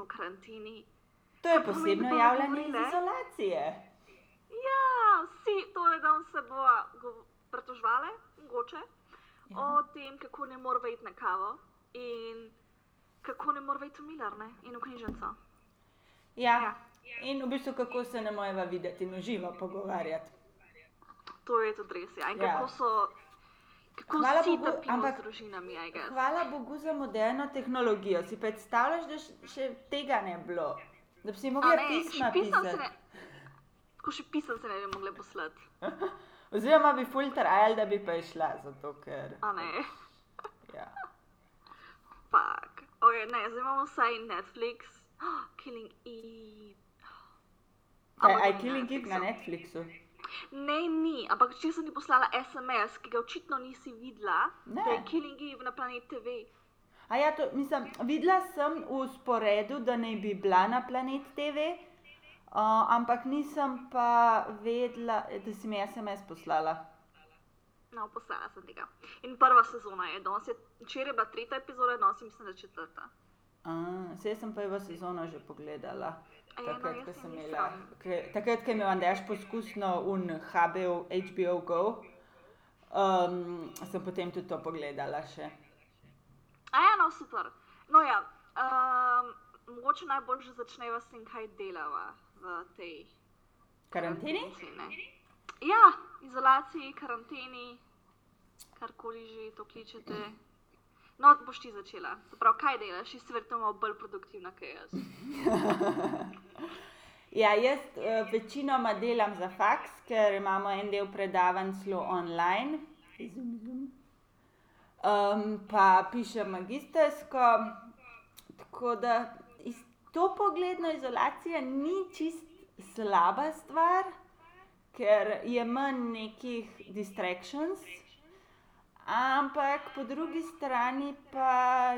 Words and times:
v 0.00 0.06
karanteni. 0.06 0.84
To 1.42 1.48
je 1.48 1.60
Pa 1.60 1.66
posebno 1.66 2.08
bomo 2.08 2.16
javljanje 2.16 2.60
iz 2.60 2.74
izolacije. 2.86 3.60
Ja, 4.50 4.82
vsi 5.24 5.72
to 5.74 5.92
je 5.92 6.00
danes 6.00 6.26
se 6.26 6.42
bo 6.42 6.64
pretožvale, 7.50 8.08
mogoče, 8.38 8.76
Ja. 9.48 9.56
o 9.58 9.82
tem, 9.84 10.18
kako 10.18 10.46
ne 10.46 10.58
more 10.58 10.92
iti 10.92 11.04
na 11.04 11.12
kavo 11.12 11.58
in 11.92 12.50
kako 13.22 13.52
ne 13.52 13.60
more 13.60 13.86
iti 13.86 14.02
v 14.02 14.06
Milar 14.06 14.38
ne? 14.38 14.50
in 14.62 14.76
v 14.76 14.80
knjižnico. 14.80 15.26
Ja. 16.36 16.60
Ja. 16.60 16.74
In 17.22 17.42
v 17.42 17.48
bistvu, 17.48 17.72
kako 17.74 18.04
se 18.04 18.20
ne 18.20 18.30
moreva 18.30 18.64
videti 18.64 19.04
in 19.04 19.14
uživo 19.14 19.54
pogovarjati. 19.58 20.30
To 21.44 21.60
je 21.60 21.76
tudi 21.76 21.94
res. 21.94 22.16
Ja. 22.16 22.30
In 22.30 22.38
Ja. 22.38 22.52
kako 22.52 22.68
so, 22.68 23.08
Hvala 24.08 24.42
Bogu, 24.42 24.66
ampak- 24.88 25.20
družinami. 25.22 25.76
Hvala 26.08 26.44
Bogu 26.44 26.78
za 26.78 26.92
moderno 26.92 27.46
tehnologijo. 27.46 28.22
Si 28.22 28.36
predstavljaš, 28.36 29.06
da 29.06 29.18
še 29.48 29.68
tega 29.90 30.20
ne 30.20 30.38
bi 30.38 30.44
bilo? 30.46 30.76
Da 31.24 31.32
bi 31.32 31.38
si 31.38 31.50
mogla 31.50 31.76
ne, 31.76 31.86
pisma 31.88 32.30
pisati. 32.32 32.76
ne, 32.78 32.88
ko 33.98 34.10
še 34.10 34.24
pisem 34.24 34.58
se 34.58 34.68
ne 34.68 34.74
bi 34.76 34.86
mogli 34.94 35.14
poslati. 35.14 35.62
Oziroma 36.50 36.92
bi 36.92 37.04
ful 37.04 37.30
trajal, 37.30 37.76
da 37.76 37.84
bi 37.84 37.98
pa 38.00 38.14
išla, 38.14 38.56
zato 38.64 38.94
ker. 39.00 39.36
A 39.40 39.52
ne, 39.52 39.68
Ja. 40.74 40.86
fuck. 42.30 42.80
Okay, 43.00 43.26
ne, 43.26 43.48
zdaj 43.48 43.60
imamo 43.60 43.84
vsaj 43.84 44.18
Netflix, 44.26 44.86
Killing 45.56 45.90
Eve. 46.06 46.74
Ampak 48.18 48.42
aj 48.42 48.52
ni 48.52 48.58
Killing 48.60 48.92
Eve 48.92 49.08
na 49.08 49.18
Netflixu. 49.20 49.84
Ne, 50.50 50.88
ni, 50.88 51.26
ampak 51.30 51.54
če 51.60 51.72
sem 51.72 51.86
ti 51.86 51.92
poslala 51.94 52.28
SMS, 52.34 52.98
ki 52.98 53.10
ga 53.10 53.18
očitno 53.18 53.58
nisi 53.58 53.92
videla, 53.92 54.50
Ne. 54.66 54.82
da 54.84 54.90
je 54.90 55.02
Killing 55.06 55.42
Eve 55.52 55.64
na 55.64 55.72
Planet 55.72 56.08
TV. 56.08 56.46
A 57.08 57.16
ja, 57.16 57.32
to, 57.36 57.48
mislim, 57.52 57.88
videla 58.06 58.40
sem 58.54 58.84
v 58.88 59.08
sporedu, 59.14 59.80
da 59.80 59.96
naj 59.96 60.16
bi 60.16 60.34
bila 60.34 60.68
na 60.68 60.82
Planet 60.88 61.22
TV, 61.34 61.70
uh, 61.74 62.94
ampak 62.96 63.24
nisem 63.24 63.88
pa 63.90 64.46
vedela, 64.62 65.24
da 65.44 65.52
si 65.52 65.68
mi 65.68 65.76
SMS 65.86 66.22
poslala. 66.28 66.76
No, 67.92 68.08
poslala 68.14 68.48
sem 68.54 68.62
tega. 68.62 68.86
In 69.22 69.36
prva 69.36 69.64
sezona 69.64 70.06
je, 70.12 70.20
danes 70.20 70.48
je, 70.48 70.54
včeraj 70.80 71.12
bila 71.12 71.26
tretja 71.26 71.56
epizoda, 71.58 71.96
danes 71.96 72.20
mislim, 72.22 72.46
da 72.46 72.54
četrta. 72.54 73.08
Uh, 73.64 74.14
Vse 74.16 74.34
sem 74.36 74.54
prvo 74.54 74.80
sezono 74.80 75.26
že 75.26 75.38
pogledala. 75.46 76.14
Ja, 76.60 76.74
Takrat, 76.74 77.04
ko 77.04 77.12
sem 77.12 77.32
imela, 77.32 77.72
takrat, 78.34 78.64
ko 78.64 78.70
je 78.70 78.76
imel 78.76 78.88
Andraš 78.88 79.22
poskusno 79.26 80.02
un 80.12 80.26
HBO, 80.52 81.06
HBO 81.08 81.54
Go, 81.64 81.82
um, 82.92 83.70
sem 83.90 84.04
potem 84.04 84.32
tudi 84.34 84.48
to 84.48 84.58
pogledala 84.60 85.22
še. 85.34 85.48
A 86.76 86.82
ja, 86.84 86.96
no, 87.00 87.08
super. 87.10 87.48
No 87.88 88.02
ja, 88.04 88.20
um, 88.60 89.32
mogoče 89.74 90.10
najbolj 90.10 90.44
že 90.50 90.52
začneva 90.58 91.00
s 91.00 91.08
tem, 91.08 91.24
kaj 91.24 91.48
delava 91.58 92.10
v 92.42 92.58
tej 92.76 92.94
Karanteni? 93.90 94.44
karanteni. 94.52 95.08
Ja, 95.64 95.92
izolaciji, 96.22 96.92
karanteni, 96.92 97.78
karkoli 98.78 99.26
že 99.28 99.50
to 99.56 99.64
kličete. 99.64 100.20
No, 101.20 101.34
boš 101.46 101.60
ti 101.60 101.72
začela. 101.72 102.16
Se 102.30 102.36
pravi, 102.40 102.58
kaj 102.60 102.78
delaš? 102.78 103.10
Si 103.10 103.32
verjetno 103.32 103.72
bolj 103.72 103.98
produktivna 103.98 104.52
kot 104.56 104.68
jaz. 104.68 104.90
Ja, 107.30 107.54
jaz 107.54 107.78
uh, 107.78 108.32
večinoma 108.32 108.94
delam 108.98 109.36
za 109.38 109.48
faks, 109.48 109.90
ker 110.08 110.34
imamo 110.34 110.70
en 110.70 110.88
del 110.90 111.06
predavanj 111.12 111.70
zelo 111.84 112.00
online. 112.02 112.78
Um, 115.06 115.60
pa 115.70 116.08
pišem 116.12 116.50
magistersko, 116.50 117.52
tako 118.58 118.96
da 118.96 119.34
iz 119.64 119.76
to 120.12 120.34
pogledno 120.38 120.90
izolacija 120.90 121.60
ni 121.60 121.94
čist 122.16 122.44
slaba 122.94 123.52
stvar, 123.52 124.04
ker 124.96 125.36
je 125.44 125.64
manj 125.64 126.02
nekih 126.12 126.82
distractions. 126.88 127.78
Ampak 129.10 129.90
po 129.94 130.04
drugi 130.04 130.42
strani 130.42 131.10
pa 131.32 131.96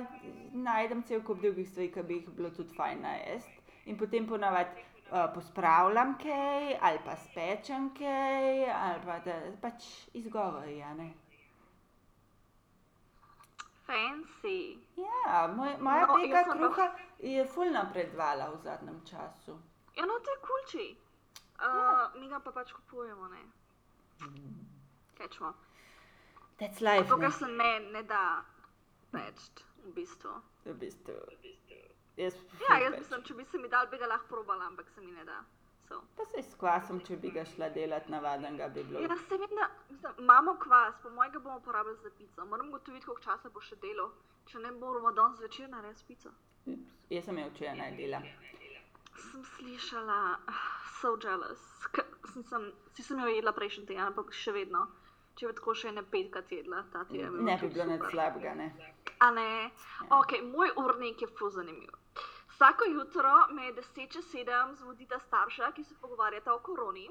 najdem 0.55 1.03
cel 1.03 1.21
kup 1.23 1.41
drugih 1.41 1.69
stvari, 1.69 1.91
ki 1.93 2.03
bi 2.03 2.15
jih 2.15 2.29
bilo 2.31 2.51
tudi 2.51 2.75
fajn 2.75 3.03
najesti. 3.03 3.59
In 3.85 3.99
potem 3.99 4.27
ponavadi 4.27 4.81
uh, 5.11 5.27
pospravljam 5.35 6.15
kaj, 6.19 6.79
ali 6.81 6.99
pa 7.05 7.17
spečem 7.17 7.91
kaj, 7.95 8.47
ali 8.73 9.01
pa 9.05 9.19
da 9.21 9.35
pač 9.61 9.85
izgovori, 10.15 10.79
ja 10.79 10.95
ne. 10.95 11.11
Fancy. 13.87 14.57
Ja, 14.97 15.47
moj, 15.49 15.77
moja 15.81 16.07
No, 16.07 16.15
peka 16.15 16.45
sem 16.45 16.53
pa- 16.53 16.59
kruha 16.59 16.87
je 17.21 17.45
ful 17.47 17.71
napredovala 17.71 18.51
v 18.51 18.57
zadnjem 18.59 19.01
času. 19.05 19.59
Ja, 19.97 20.07
no, 20.07 20.17
to 20.19 20.31
je 20.31 20.39
kulči. 20.41 20.87
Uh, 21.59 21.69
Mi 22.17 22.29
ga 22.29 22.41
pa 22.41 22.51
pač 22.53 22.73
kupujemo, 22.73 23.29
ne. 23.29 23.43
Kaj 25.15 25.29
čemo? 25.29 25.53
That's 26.59 26.81
life. 26.81 27.09
To, 27.09 27.19
kar 27.19 27.33
se 27.33 27.49
ne, 27.49 27.73
ne 27.93 28.03
da 28.03 28.45
peč, 29.13 29.65
v 29.85 29.95
bistvu. 29.97 30.37
V 30.65 30.75
bistvu. 30.85 31.17
Jaz 32.17 32.37
Ja, 32.69 32.79
jaz 32.79 32.95
mislim, 32.99 33.23
če 33.25 33.35
bi 33.35 33.45
se 33.45 33.59
mi 33.59 33.69
dal, 33.73 33.89
bi 33.91 33.99
ga 33.99 34.07
lahko 34.07 34.29
probala, 34.29 34.69
ampak 34.69 34.91
se 34.95 35.01
mi 35.01 35.13
ne 35.13 35.25
da. 35.25 35.41
So. 35.89 36.03
Pa 36.17 36.25
se 36.31 36.43
s 36.43 36.55
kvasom, 36.61 37.01
če 37.07 37.17
bi 37.21 37.33
ga 37.35 37.45
šla 37.45 37.69
delati 37.75 38.13
navadenega, 38.13 38.69
bi 38.75 38.85
bilo. 38.85 39.01
Ja, 39.01 39.17
se 39.29 39.39
da 39.39 39.49
mislim, 39.91 40.13
imamo 40.19 40.55
kvas, 40.61 40.95
po 41.03 41.11
mojega 41.11 41.39
bomo 41.39 41.57
uporabili 41.57 41.97
za 42.03 42.11
pico. 42.19 42.45
Moram 42.45 42.71
gotoviti, 42.71 43.07
koliko 43.07 43.25
časa 43.25 43.51
bo 43.51 43.61
še 43.61 43.77
delo. 43.83 44.13
Če 44.51 44.63
ne 44.63 44.71
moramo 44.77 45.13
danes 45.17 45.41
zvečer 45.41 45.69
narediti 45.71 46.07
pico. 46.09 46.33
Ups, 46.67 46.95
Jaz 47.11 47.27
sem 47.27 47.39
jo 47.39 47.51
včeraj 47.51 47.77
naredila. 47.79 48.23
Sem 49.23 49.45
slišala, 49.57 50.19
ah, 50.49 50.65
so 51.01 51.17
jealous. 51.23 51.65
K 51.93 52.05
sem, 52.33 52.45
sem, 52.49 52.73
si 52.95 53.03
sem 53.03 53.21
jo 53.21 53.29
jedla 53.29 53.53
prejšnji 53.53 53.87
teden, 53.91 54.07
ampak 54.07 54.33
še 54.37 54.55
vedno. 54.57 54.87
Če 55.39 55.49
bi 55.49 55.55
tako 55.59 55.75
še 55.75 55.89
ene 55.89 56.03
petkrat 56.13 56.51
jedla, 56.53 56.83
ta 56.93 57.05
teden. 57.09 57.39
Ne 57.47 57.57
bi 57.61 57.69
bilo 57.73 57.87
nič 57.89 58.03
slabega, 58.11 58.55
ne. 58.55 58.69
A 59.25 59.31
ne? 59.31 59.71
Ok, 60.19 60.37
moj 60.49 60.75
urnik 60.83 61.23
je 61.25 61.29
ful 61.39 61.51
zanimiv. 61.51 61.95
Vsako 62.53 62.85
jutro 62.85 63.33
me 63.57 63.67
je 63.67 63.75
10 63.75 64.13
čez 64.13 64.27
7 64.35 64.75
zbudita 64.81 65.19
starša, 65.19 65.73
ki 65.73 65.85
se 65.85 65.95
pogovarjata 66.01 66.55
o 66.55 66.59
koroni. 66.59 67.09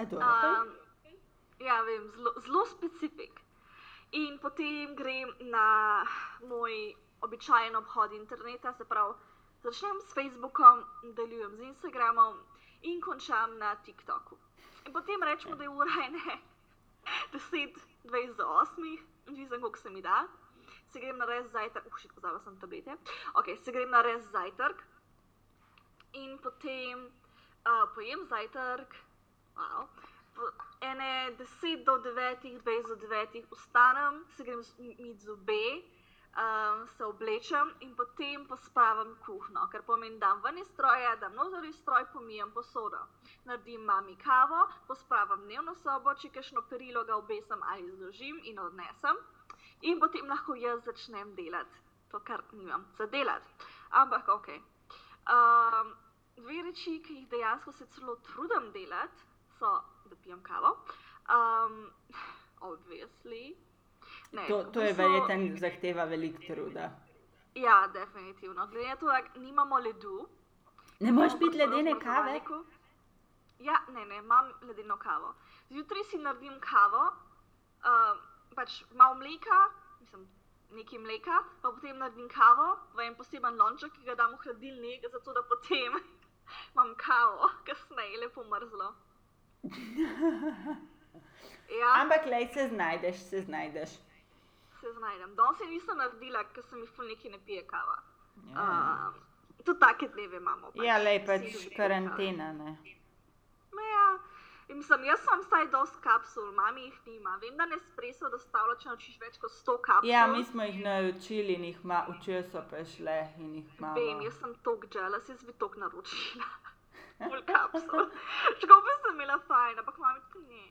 Um, 0.00 0.70
ja, 1.60 1.80
vem, 1.82 2.06
zelo, 2.14 2.32
zelo 2.46 2.64
specifik. 2.66 3.40
In 4.12 4.38
potem 4.38 4.94
grem 4.96 5.34
na 5.40 6.04
moj 6.48 6.94
običajen 7.20 7.76
obhod 7.76 8.12
interneta, 8.12 8.72
se 8.72 8.84
pravi, 8.84 9.14
začnem 9.62 10.00
s 10.00 10.14
Facebookom, 10.14 10.84
nadaljujem 11.02 11.56
z 11.56 11.60
Instagramom 11.72 12.38
in 12.82 13.00
končam 13.00 13.58
na 13.58 13.74
TikToku. 13.76 14.38
In 14.86 14.92
potem 14.92 15.22
rečemo, 15.22 15.56
da 15.56 15.62
je 15.62 15.68
ura 15.68 16.04
ene 16.06 16.38
10, 17.32 17.74
20 18.04 18.36
do 18.36 18.46
8, 18.46 18.98
odvisno 19.28 19.60
koliko 19.60 19.78
se 19.78 19.90
mi 19.90 20.02
da. 20.02 20.26
Se 20.92 21.00
grem 21.00 21.18
na 21.18 21.24
res 21.24 21.50
zajtrk, 21.52 21.86
uh, 21.86 21.98
šit, 22.00 22.12
pozabila 22.14 22.40
sem 22.40 22.60
tablete. 22.60 22.96
Ok, 23.34 23.52
se 23.64 23.72
grem 23.72 23.90
na 23.90 24.02
res 24.02 24.24
zajtrk. 24.32 24.82
In 26.12 26.38
potem 26.38 27.04
uh, 27.66 27.84
pojem 27.94 28.24
zajtrk, 28.26 28.94
wow, 29.56 29.88
po 30.34 30.48
ene 30.80 31.36
10 31.36 31.84
do 31.84 31.98
9, 31.98 32.60
20 32.64 32.88
do 32.88 32.96
9 32.96 33.44
vstanem, 33.50 34.24
se 34.36 34.44
grem 34.44 34.62
mit 34.78 35.20
zobe, 35.20 35.82
um, 36.38 36.86
se 36.96 37.04
oblečem 37.04 37.72
in 37.80 37.94
potem 37.96 38.46
pospravim 38.46 39.16
kuhno, 39.26 39.66
ker 39.72 39.82
pomeni, 39.82 40.18
da 40.18 40.34
ven 40.44 40.58
iz 40.58 40.68
stroja, 40.72 41.16
da 41.16 41.28
noter 41.28 41.64
iz 41.64 41.76
stroj 41.82 42.06
pomijem 42.12 42.50
posodo. 42.54 43.00
Naredim 43.44 43.84
mami 43.84 44.16
kavo, 44.22 44.68
pospravim 44.86 45.44
dnevno 45.48 45.74
sobo, 45.82 46.14
če 46.14 46.30
kakšno 46.38 46.62
perilo 46.70 47.04
ga 47.04 47.16
obesam 47.16 47.62
ali 47.72 47.90
zložim 47.96 48.40
in 48.44 48.58
odnesem. 48.58 49.20
In 49.82 50.00
potem 50.00 50.26
lahko 50.26 50.54
jaz 50.54 50.82
začnem 50.84 51.34
delati 51.34 51.88
to, 52.10 52.20
kar 52.20 52.42
nimam 52.52 52.84
za 52.96 53.06
delati. 53.06 53.48
Ampak 53.90 54.28
ok. 54.28 54.48
Um, 55.28 55.94
dve 56.36 56.62
reči, 56.62 56.98
ki 57.04 57.14
jih 57.14 57.28
dejansko 57.28 57.72
se 57.72 57.86
celo 57.94 58.16
trudim 58.16 58.70
delati, 58.72 59.24
so, 59.58 59.72
da 60.04 60.16
pijem 60.16 60.42
kavo. 60.42 60.76
Um, 61.28 61.90
obviously. 62.60 63.56
Ne, 64.32 64.46
To, 64.48 64.64
to 64.64 64.80
je 64.80 64.92
verjetno 64.92 65.56
zahteva 65.56 66.04
veliko 66.04 66.38
truda. 66.46 66.90
Ja, 67.54 67.88
definitivno. 67.92 68.66
Glede 68.66 68.88
na 68.88 68.96
to, 68.96 69.06
da 69.06 69.40
nimamo 69.40 69.78
ledu. 69.78 70.28
Ne 71.00 71.12
moreš 71.12 71.32
piti 71.38 71.58
ledene 71.58 71.94
kave? 72.00 72.40
Ja, 73.58 73.78
ne, 73.92 74.04
ne, 74.04 74.16
imam 74.16 74.52
ledeno 74.62 74.96
kavo. 74.96 75.34
Zjutraj 75.70 76.04
si 76.10 76.18
naredim 76.18 76.60
kavo, 76.60 77.04
uh, 77.08 78.18
pač 78.54 78.82
malo 78.90 79.14
mleka, 79.14 79.58
mislim, 80.00 80.28
nekaj 80.70 80.98
mleka, 80.98 81.42
pa 81.62 81.72
potem 81.72 81.98
naredim 81.98 82.28
kavo 82.28 82.76
v 82.94 83.06
en 83.06 83.16
poseben 83.16 83.56
lonček, 83.58 83.92
ki 83.92 84.04
ga 84.04 84.14
dam 84.14 84.32
v 84.36 84.42
hladilnik, 84.44 85.08
zato 85.12 85.32
da 85.32 85.42
potem 85.42 85.98
imam 86.74 86.94
kavo, 86.96 87.50
kasneje 87.66 88.20
lepo 88.20 88.44
mrzlo. 88.44 88.92
Ja, 91.68 91.88
Ampak 92.00 92.24
lej 92.26 92.46
se 92.54 92.68
znajdeš, 92.68 93.16
se 93.16 93.42
znajdeš. 93.42 93.90
Se 94.80 94.92
znajdem. 94.92 95.34
Danes 95.36 95.58
se 95.58 95.66
nisem 95.66 95.98
naredila, 95.98 96.44
ker 96.54 96.62
se 96.62 96.76
mi 96.76 96.86
ful 96.86 97.06
neki 97.06 97.30
ne 97.30 97.38
pije 97.46 97.66
kava. 97.66 97.98
Ja. 98.54 99.10
Uh, 99.10 99.64
tudi 99.64 99.80
take 99.80 100.08
dneve 100.08 100.36
imamo. 100.36 100.70
Pač. 100.70 100.84
Ja, 100.84 100.98
le 100.98 101.18
Vsi 101.18 101.26
pač 101.26 101.76
karantena. 101.76 102.52
Ne? 102.52 102.76
No, 103.72 103.82
ja. 103.92 104.08
In 104.68 104.76
mislim, 104.76 105.04
jaz 105.04 105.20
sem 105.24 105.40
vsaj 105.40 105.66
dost 105.72 105.96
kapsul, 106.04 106.50
mami 106.52 106.82
jih 106.82 106.96
nima. 107.06 107.36
Vem, 107.40 107.56
da 107.56 107.66
Nespresso 107.66 108.28
dostavlja, 108.28 108.76
če 108.82 108.90
nočiš 108.90 109.20
več 109.22 109.38
kot 109.40 109.54
100 109.54 109.76
kapsul. 109.86 110.10
Ja, 110.10 110.26
mi 110.28 110.44
smo 110.44 110.66
jih 110.68 110.82
naučili 110.84 111.56
in 111.56 111.64
jih 111.70 111.78
ma, 111.88 112.02
učijo 112.12 112.42
so 112.52 112.62
pa 112.70 112.84
šle 112.84 113.18
in 113.38 113.54
jih 113.60 113.78
imamo. 113.78 113.94
Vem, 113.96 114.20
jaz 114.26 114.36
sem 114.42 114.52
tok 114.68 114.84
jealous, 114.92 115.30
jaz 115.32 115.46
bi 115.48 115.56
tok 115.62 115.78
naročila. 115.80 116.50
Full 117.22 117.46
kapsul. 117.48 118.10
Škope 118.60 118.98
sem 119.02 119.16
imela 119.16 119.40
fajn, 119.48 119.80
ampak 119.80 120.04
mami 120.04 120.20
tako 120.26 120.44
ne. 120.44 120.66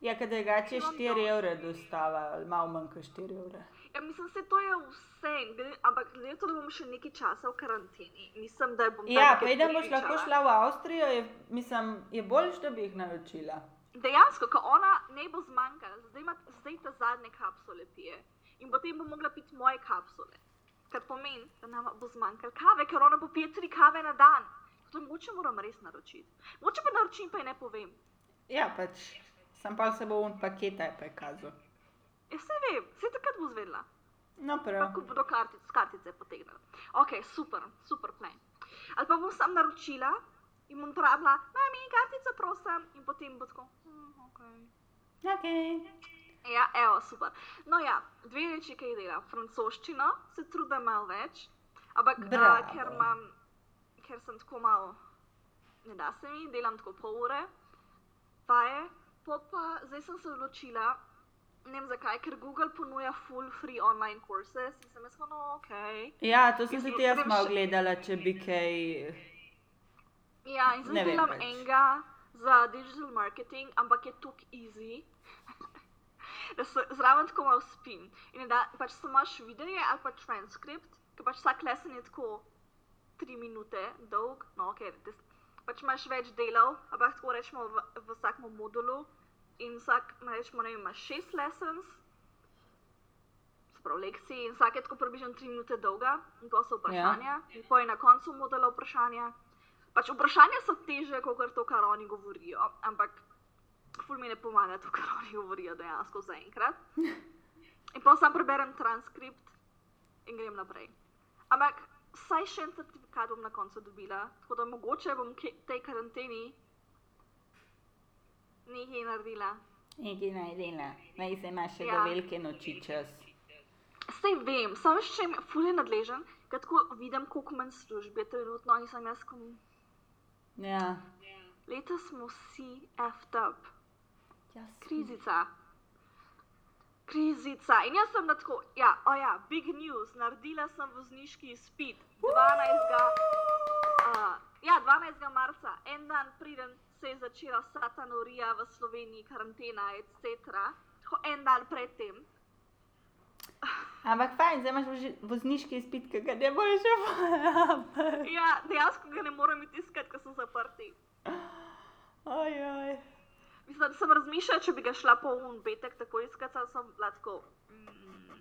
Ja, 0.00 0.14
ker 0.14 0.28
drugače 0.28 0.76
Imam 0.76 0.94
4 0.94 1.08
dosti. 1.08 1.24
evre 1.26 1.56
dostava, 1.56 2.20
malo 2.46 2.68
manj 2.68 2.86
kot 2.88 3.04
4 3.06 3.34
evre. 3.36 3.64
Ja, 3.94 4.00
mislim, 4.00 4.28
se 4.28 4.42
to 4.44 4.58
je 4.58 4.76
vse, 4.78 5.32
glede- 5.50 5.76
ampak 5.82 6.12
glede 6.14 6.36
to, 6.36 6.46
da 6.46 6.54
bomo 6.54 6.70
še 6.70 6.84
nekaj 6.86 7.10
časa 7.12 7.48
v 7.48 7.54
karanteni. 7.54 8.32
Mislim, 8.36 8.76
da 8.76 8.90
bom 8.90 9.06
Ja, 9.08 9.36
preden 9.40 9.68
nekaj 9.68 9.74
boš 9.76 9.90
lahko 9.92 10.18
šla 10.18 10.38
v 10.40 10.48
Avstrijo, 10.50 11.06
je, 11.08 11.20
mislim, 11.50 11.90
je 12.10 12.22
boljš, 12.24 12.60
da 12.60 12.70
bi 12.70 12.82
jih 12.82 12.96
naučila. 12.96 13.58
Dejansko, 13.96 14.46
ko 14.46 14.58
ona 14.66 14.92
ne 15.10 15.28
bo 15.28 15.42
zmanjkala, 15.42 15.98
zdaj, 16.00 16.22
ima, 16.22 16.34
zdaj 16.60 16.76
ta 16.82 16.90
zadnje 16.92 17.30
kapsule 17.30 17.84
pije 17.86 18.16
in 18.58 18.70
potem 18.70 18.98
bo 18.98 19.04
mogla 19.06 19.30
piti 19.30 19.54
moje 19.54 19.78
kapsule. 19.80 20.36
Kar 20.88 21.00
pomeni, 21.02 21.44
da 21.60 21.66
nam 21.66 21.90
bo 21.94 22.08
zmanjkalo 22.08 22.52
kave, 22.52 22.86
ker 22.86 23.02
ona 23.02 23.16
bo 23.16 23.28
pije 23.28 23.52
tri 23.52 23.68
kave 23.70 24.02
na 24.02 24.12
dan. 24.14 24.44
To 24.92 25.00
moče 25.00 25.32
moram 25.32 25.58
res 25.58 25.80
naročiti. 25.80 26.28
Moče 26.60 26.80
pa 26.82 26.90
naročim, 26.92 27.28
pa 27.28 27.38
ji 27.38 27.44
ne 27.44 27.54
povem. 27.54 27.90
Ja, 28.48 28.70
pač, 28.76 29.20
sem 29.62 29.76
pa 29.76 29.92
se 29.92 30.06
bo 30.06 30.20
un 30.24 30.38
paketa 30.40 30.84
je 30.84 30.96
prikazal. 30.98 31.52
Ja, 32.30 32.38
se 32.38 32.60
vem, 32.64 32.84
se 33.00 33.10
takrat 33.12 33.40
bo 33.40 33.48
zvedla. 33.48 33.84
No, 34.40 34.58
prav. 34.64 34.92
ko 34.94 35.00
bodo 35.00 35.24
kartic, 35.24 35.60
kartice 35.72 36.12
potegnili. 36.12 36.60
Ok, 36.92 37.12
super, 37.34 37.62
super 37.84 38.12
plan. 38.18 38.38
Ali 38.96 39.06
pa 39.06 39.16
bom 39.16 39.32
sam 39.32 39.54
naročila 39.54 40.12
in 40.68 40.80
bom 40.80 40.94
pravila, 40.94 41.34
mami, 41.56 41.80
kartico 41.92 42.32
prosim, 42.36 42.86
in 42.94 43.04
potem 43.04 43.38
bo 43.38 43.46
tako, 43.46 43.66
hm, 43.84 44.12
ok. 44.28 44.40
Okay. 45.34 45.84
Ja, 46.48 46.70
evo, 46.74 47.00
super. 47.00 47.30
No, 47.66 47.78
ja, 47.78 48.00
dve 48.24 48.46
reči, 48.54 48.76
ki 48.76 48.92
jih 48.92 48.96
delam. 48.96 49.22
Francoščino 49.28 50.08
se 50.34 50.46
trudim 50.48 50.86
malo 50.88 51.04
več, 51.10 51.48
ampak 52.00 52.22
a, 52.32 52.54
ker, 52.72 52.92
imam, 52.94 53.26
ker 54.06 54.22
sem 54.24 54.38
tako 54.40 54.62
malo, 54.64 54.94
ne 55.84 55.98
da 56.00 56.14
se 56.20 56.30
mi, 56.30 56.46
delam 56.54 56.78
tako 56.80 56.94
pol 57.02 57.20
ure, 57.26 57.42
pa 58.48 58.62
je, 58.64 58.80
pol 59.24 59.38
pa 59.50 59.62
zdaj 59.84 60.02
sem 60.02 60.18
se 60.18 60.28
odločila, 60.28 60.96
ne 61.64 61.72
vem 61.72 61.88
zakaj, 61.88 62.18
ker 62.20 62.36
Google 62.36 62.68
ponuja 62.70 63.12
full 63.20 63.50
free 63.52 63.80
online 63.80 64.20
courses 64.20 64.74
in 64.76 64.90
sem 64.90 65.02
jaz 65.02 65.12
tako, 65.12 65.26
no, 65.28 65.40
ok. 65.54 65.70
Ja, 66.22 66.52
to 66.52 66.66
sem 66.66 66.76
Mislim, 66.76 66.92
tudi 66.92 67.04
jaz 67.04 67.18
malo 67.26 67.44
še- 67.44 67.50
gledala, 67.50 67.94
če 67.98 68.16
bi 68.18 68.32
kaj. 68.36 68.72
Ja, 70.46 70.74
in 70.74 70.84
zdaj 70.84 71.04
delam 71.04 71.28
pač. 71.28 71.42
enega 71.42 71.82
za 72.36 72.66
digital 72.68 73.10
marketing, 73.12 73.70
ampak 73.76 74.06
je 74.06 74.12
tukaj 74.20 74.48
easy. 74.54 75.02
Da 76.50 76.64
se 76.64 76.82
zraven 76.90 77.26
tako 77.26 77.44
malo 77.44 77.60
spim. 77.62 78.08
In 78.32 78.48
da 78.48 78.64
pač 78.74 78.90
samo 78.90 79.10
imaš 79.12 79.36
videe 79.40 79.78
ali 79.80 80.00
pa 80.02 80.10
transkript, 80.12 80.88
ki 81.14 81.22
pač 81.22 81.36
vsak 81.36 81.62
lesen 81.62 81.94
je 81.94 82.02
tako 82.02 82.40
3 83.20 83.36
minute 83.38 83.78
dolg, 84.10 84.42
no 84.56 84.70
ok, 84.70 84.80
pač 85.66 85.82
imaš 85.82 86.06
več 86.10 86.30
delov, 86.38 86.76
ampak 86.90 87.16
tako 87.16 87.34
rečemo 87.36 87.64
v, 87.68 87.84
v 88.06 88.16
vsakem 88.18 88.50
modulu. 88.56 89.04
In 89.60 89.76
vsak, 89.76 90.14
rečemo, 90.24 90.64
ne 90.64 90.72
vem, 90.72 90.80
imaš 90.80 91.02
6 91.10 91.34
lessons, 91.36 91.88
sprav 93.80 94.00
lekcij, 94.00 94.46
in 94.46 94.54
vsak 94.56 94.76
je 94.76 94.82
tako 94.86 94.96
približno 94.96 95.34
3 95.36 95.48
minute 95.48 95.76
dolga, 95.76 96.16
in 96.40 96.48
to 96.48 96.62
so 96.64 96.78
vprašanja, 96.80 97.28
ja. 97.28 97.40
in 97.56 97.64
pa 97.68 97.80
je 97.80 97.86
na 97.86 97.96
koncu 98.00 98.32
modela 98.32 98.70
vprašanja. 98.72 99.32
Pač 99.92 100.08
vprašanja 100.14 100.62
so 100.64 100.76
teže, 100.86 101.20
kot 101.20 101.40
to, 101.54 101.64
kar 101.68 101.84
oni 101.84 102.06
govorijo, 102.06 102.70
ampak 102.88 103.10
ful 104.06 104.18
mi 104.18 104.28
ne 104.28 104.36
pomaga 104.36 104.78
to, 104.78 104.88
kar 104.88 105.04
oni 105.18 105.32
govorijo 105.34 105.74
dejansko 105.74 106.22
zaenkrat. 106.22 106.76
In 107.94 108.02
pa 108.02 108.14
sam 108.16 108.32
preberem 108.32 108.72
transkript 108.78 109.50
in 110.30 110.36
grem 110.36 110.54
naprej. 110.54 110.86
Ampak 111.50 111.80
vsaj 112.12 112.46
še 112.46 112.62
en 112.62 112.72
certifikat 112.72 113.28
bom 113.28 113.40
na 113.40 113.50
koncu 113.50 113.80
dobila, 113.80 114.28
tako 114.40 114.54
da 114.54 114.64
mogoče 114.66 115.14
bom 115.14 115.34
v 115.34 115.36
tej 115.66 115.80
karanteni 115.80 116.52
nekaj 118.68 119.04
naredila. 119.04 119.50
Nekaj 119.98 120.30
naj 120.30 120.54
dela, 120.56 120.88
naj 121.16 121.36
se 121.36 121.48
ima 121.48 121.68
še 121.68 121.84
Ja. 121.84 121.94
do 121.94 122.04
velike 122.04 122.38
noči 122.38 122.82
čas. 122.82 123.06
Sej 124.20 124.34
vem, 124.40 124.76
sam 124.76 124.98
še 125.02 125.22
jim 125.22 125.34
ful 125.44 125.66
je 125.66 125.72
nadležen, 125.72 126.22
ker 126.48 126.60
tako 126.60 126.94
vidim, 126.94 127.26
koliko 127.26 127.54
manj 127.54 127.70
službe 127.72 128.24
trenutno 128.24 128.76
in 128.76 128.88
sem 128.88 129.06
jaz, 129.06 129.24
ko 129.24 129.36
Ja. 130.58 130.96
letos 131.68 132.00
smo 132.02 132.26
vsi 132.26 132.68
effed 132.98 133.34
up. 133.36 133.56
ja 134.54 134.64
Krizica. 134.80 135.46
Krizica. 137.10 137.80
In 137.86 137.94
jaz 137.98 138.12
sem 138.14 138.26
na 138.26 138.34
tako, 138.38 138.62
ja, 138.76 138.90
o 139.06 139.14
ja, 139.18 139.32
big 139.48 139.66
news, 139.74 140.14
naredila 140.14 140.68
sem 140.76 140.92
vozniški 140.94 141.52
izpit 141.56 141.98
12. 142.22 142.94
Uh, 144.10 144.36
ja, 144.62 144.78
12. 144.86 145.26
marca, 145.34 145.74
en 145.94 146.06
dan 146.08 146.30
preden 146.38 146.76
se 147.00 147.08
je 147.08 147.16
začela 147.18 147.60
vsa 147.60 147.90
ta 147.96 148.04
norija 148.06 148.52
v 148.52 148.66
Sloveniji, 148.78 149.24
karantena, 149.24 149.90
etc. 150.00 150.54
Tako 151.02 151.20
en 151.32 151.44
dan 151.44 151.66
predtem. 151.66 152.24
Ampak 154.02 154.36
fajn, 154.36 154.60
zdaj 154.60 154.72
imaš 154.72 155.06
vozniški 155.22 155.76
izpit, 155.76 156.06
ki 156.12 156.20
ga 156.24 156.34
ne 156.40 156.50
boš 156.56 156.74
še 156.84 156.92
uporabljal. 156.96 158.26
Ja, 158.32 158.50
dejansko 158.68 159.12
ga 159.12 159.24
ne 159.26 159.32
morem 159.36 159.66
iskati, 159.72 160.08
ker 160.12 160.22
so 160.24 160.32
zaprti. 160.38 160.92
Ojoj. 162.24 162.94
Mislim, 163.70 163.94
sem 163.94 164.12
razmišljala, 164.12 164.60
če 164.60 164.72
bi 164.72 164.82
ga 164.82 164.92
šla 164.94 165.16
po 165.16 165.28
un 165.40 165.60
petek 165.62 165.94
tako 165.96 166.20
iskati, 166.20 166.58
sem 166.68 166.88
bila 166.90 167.10
tako. 167.12 167.36
Mm, 167.70 168.34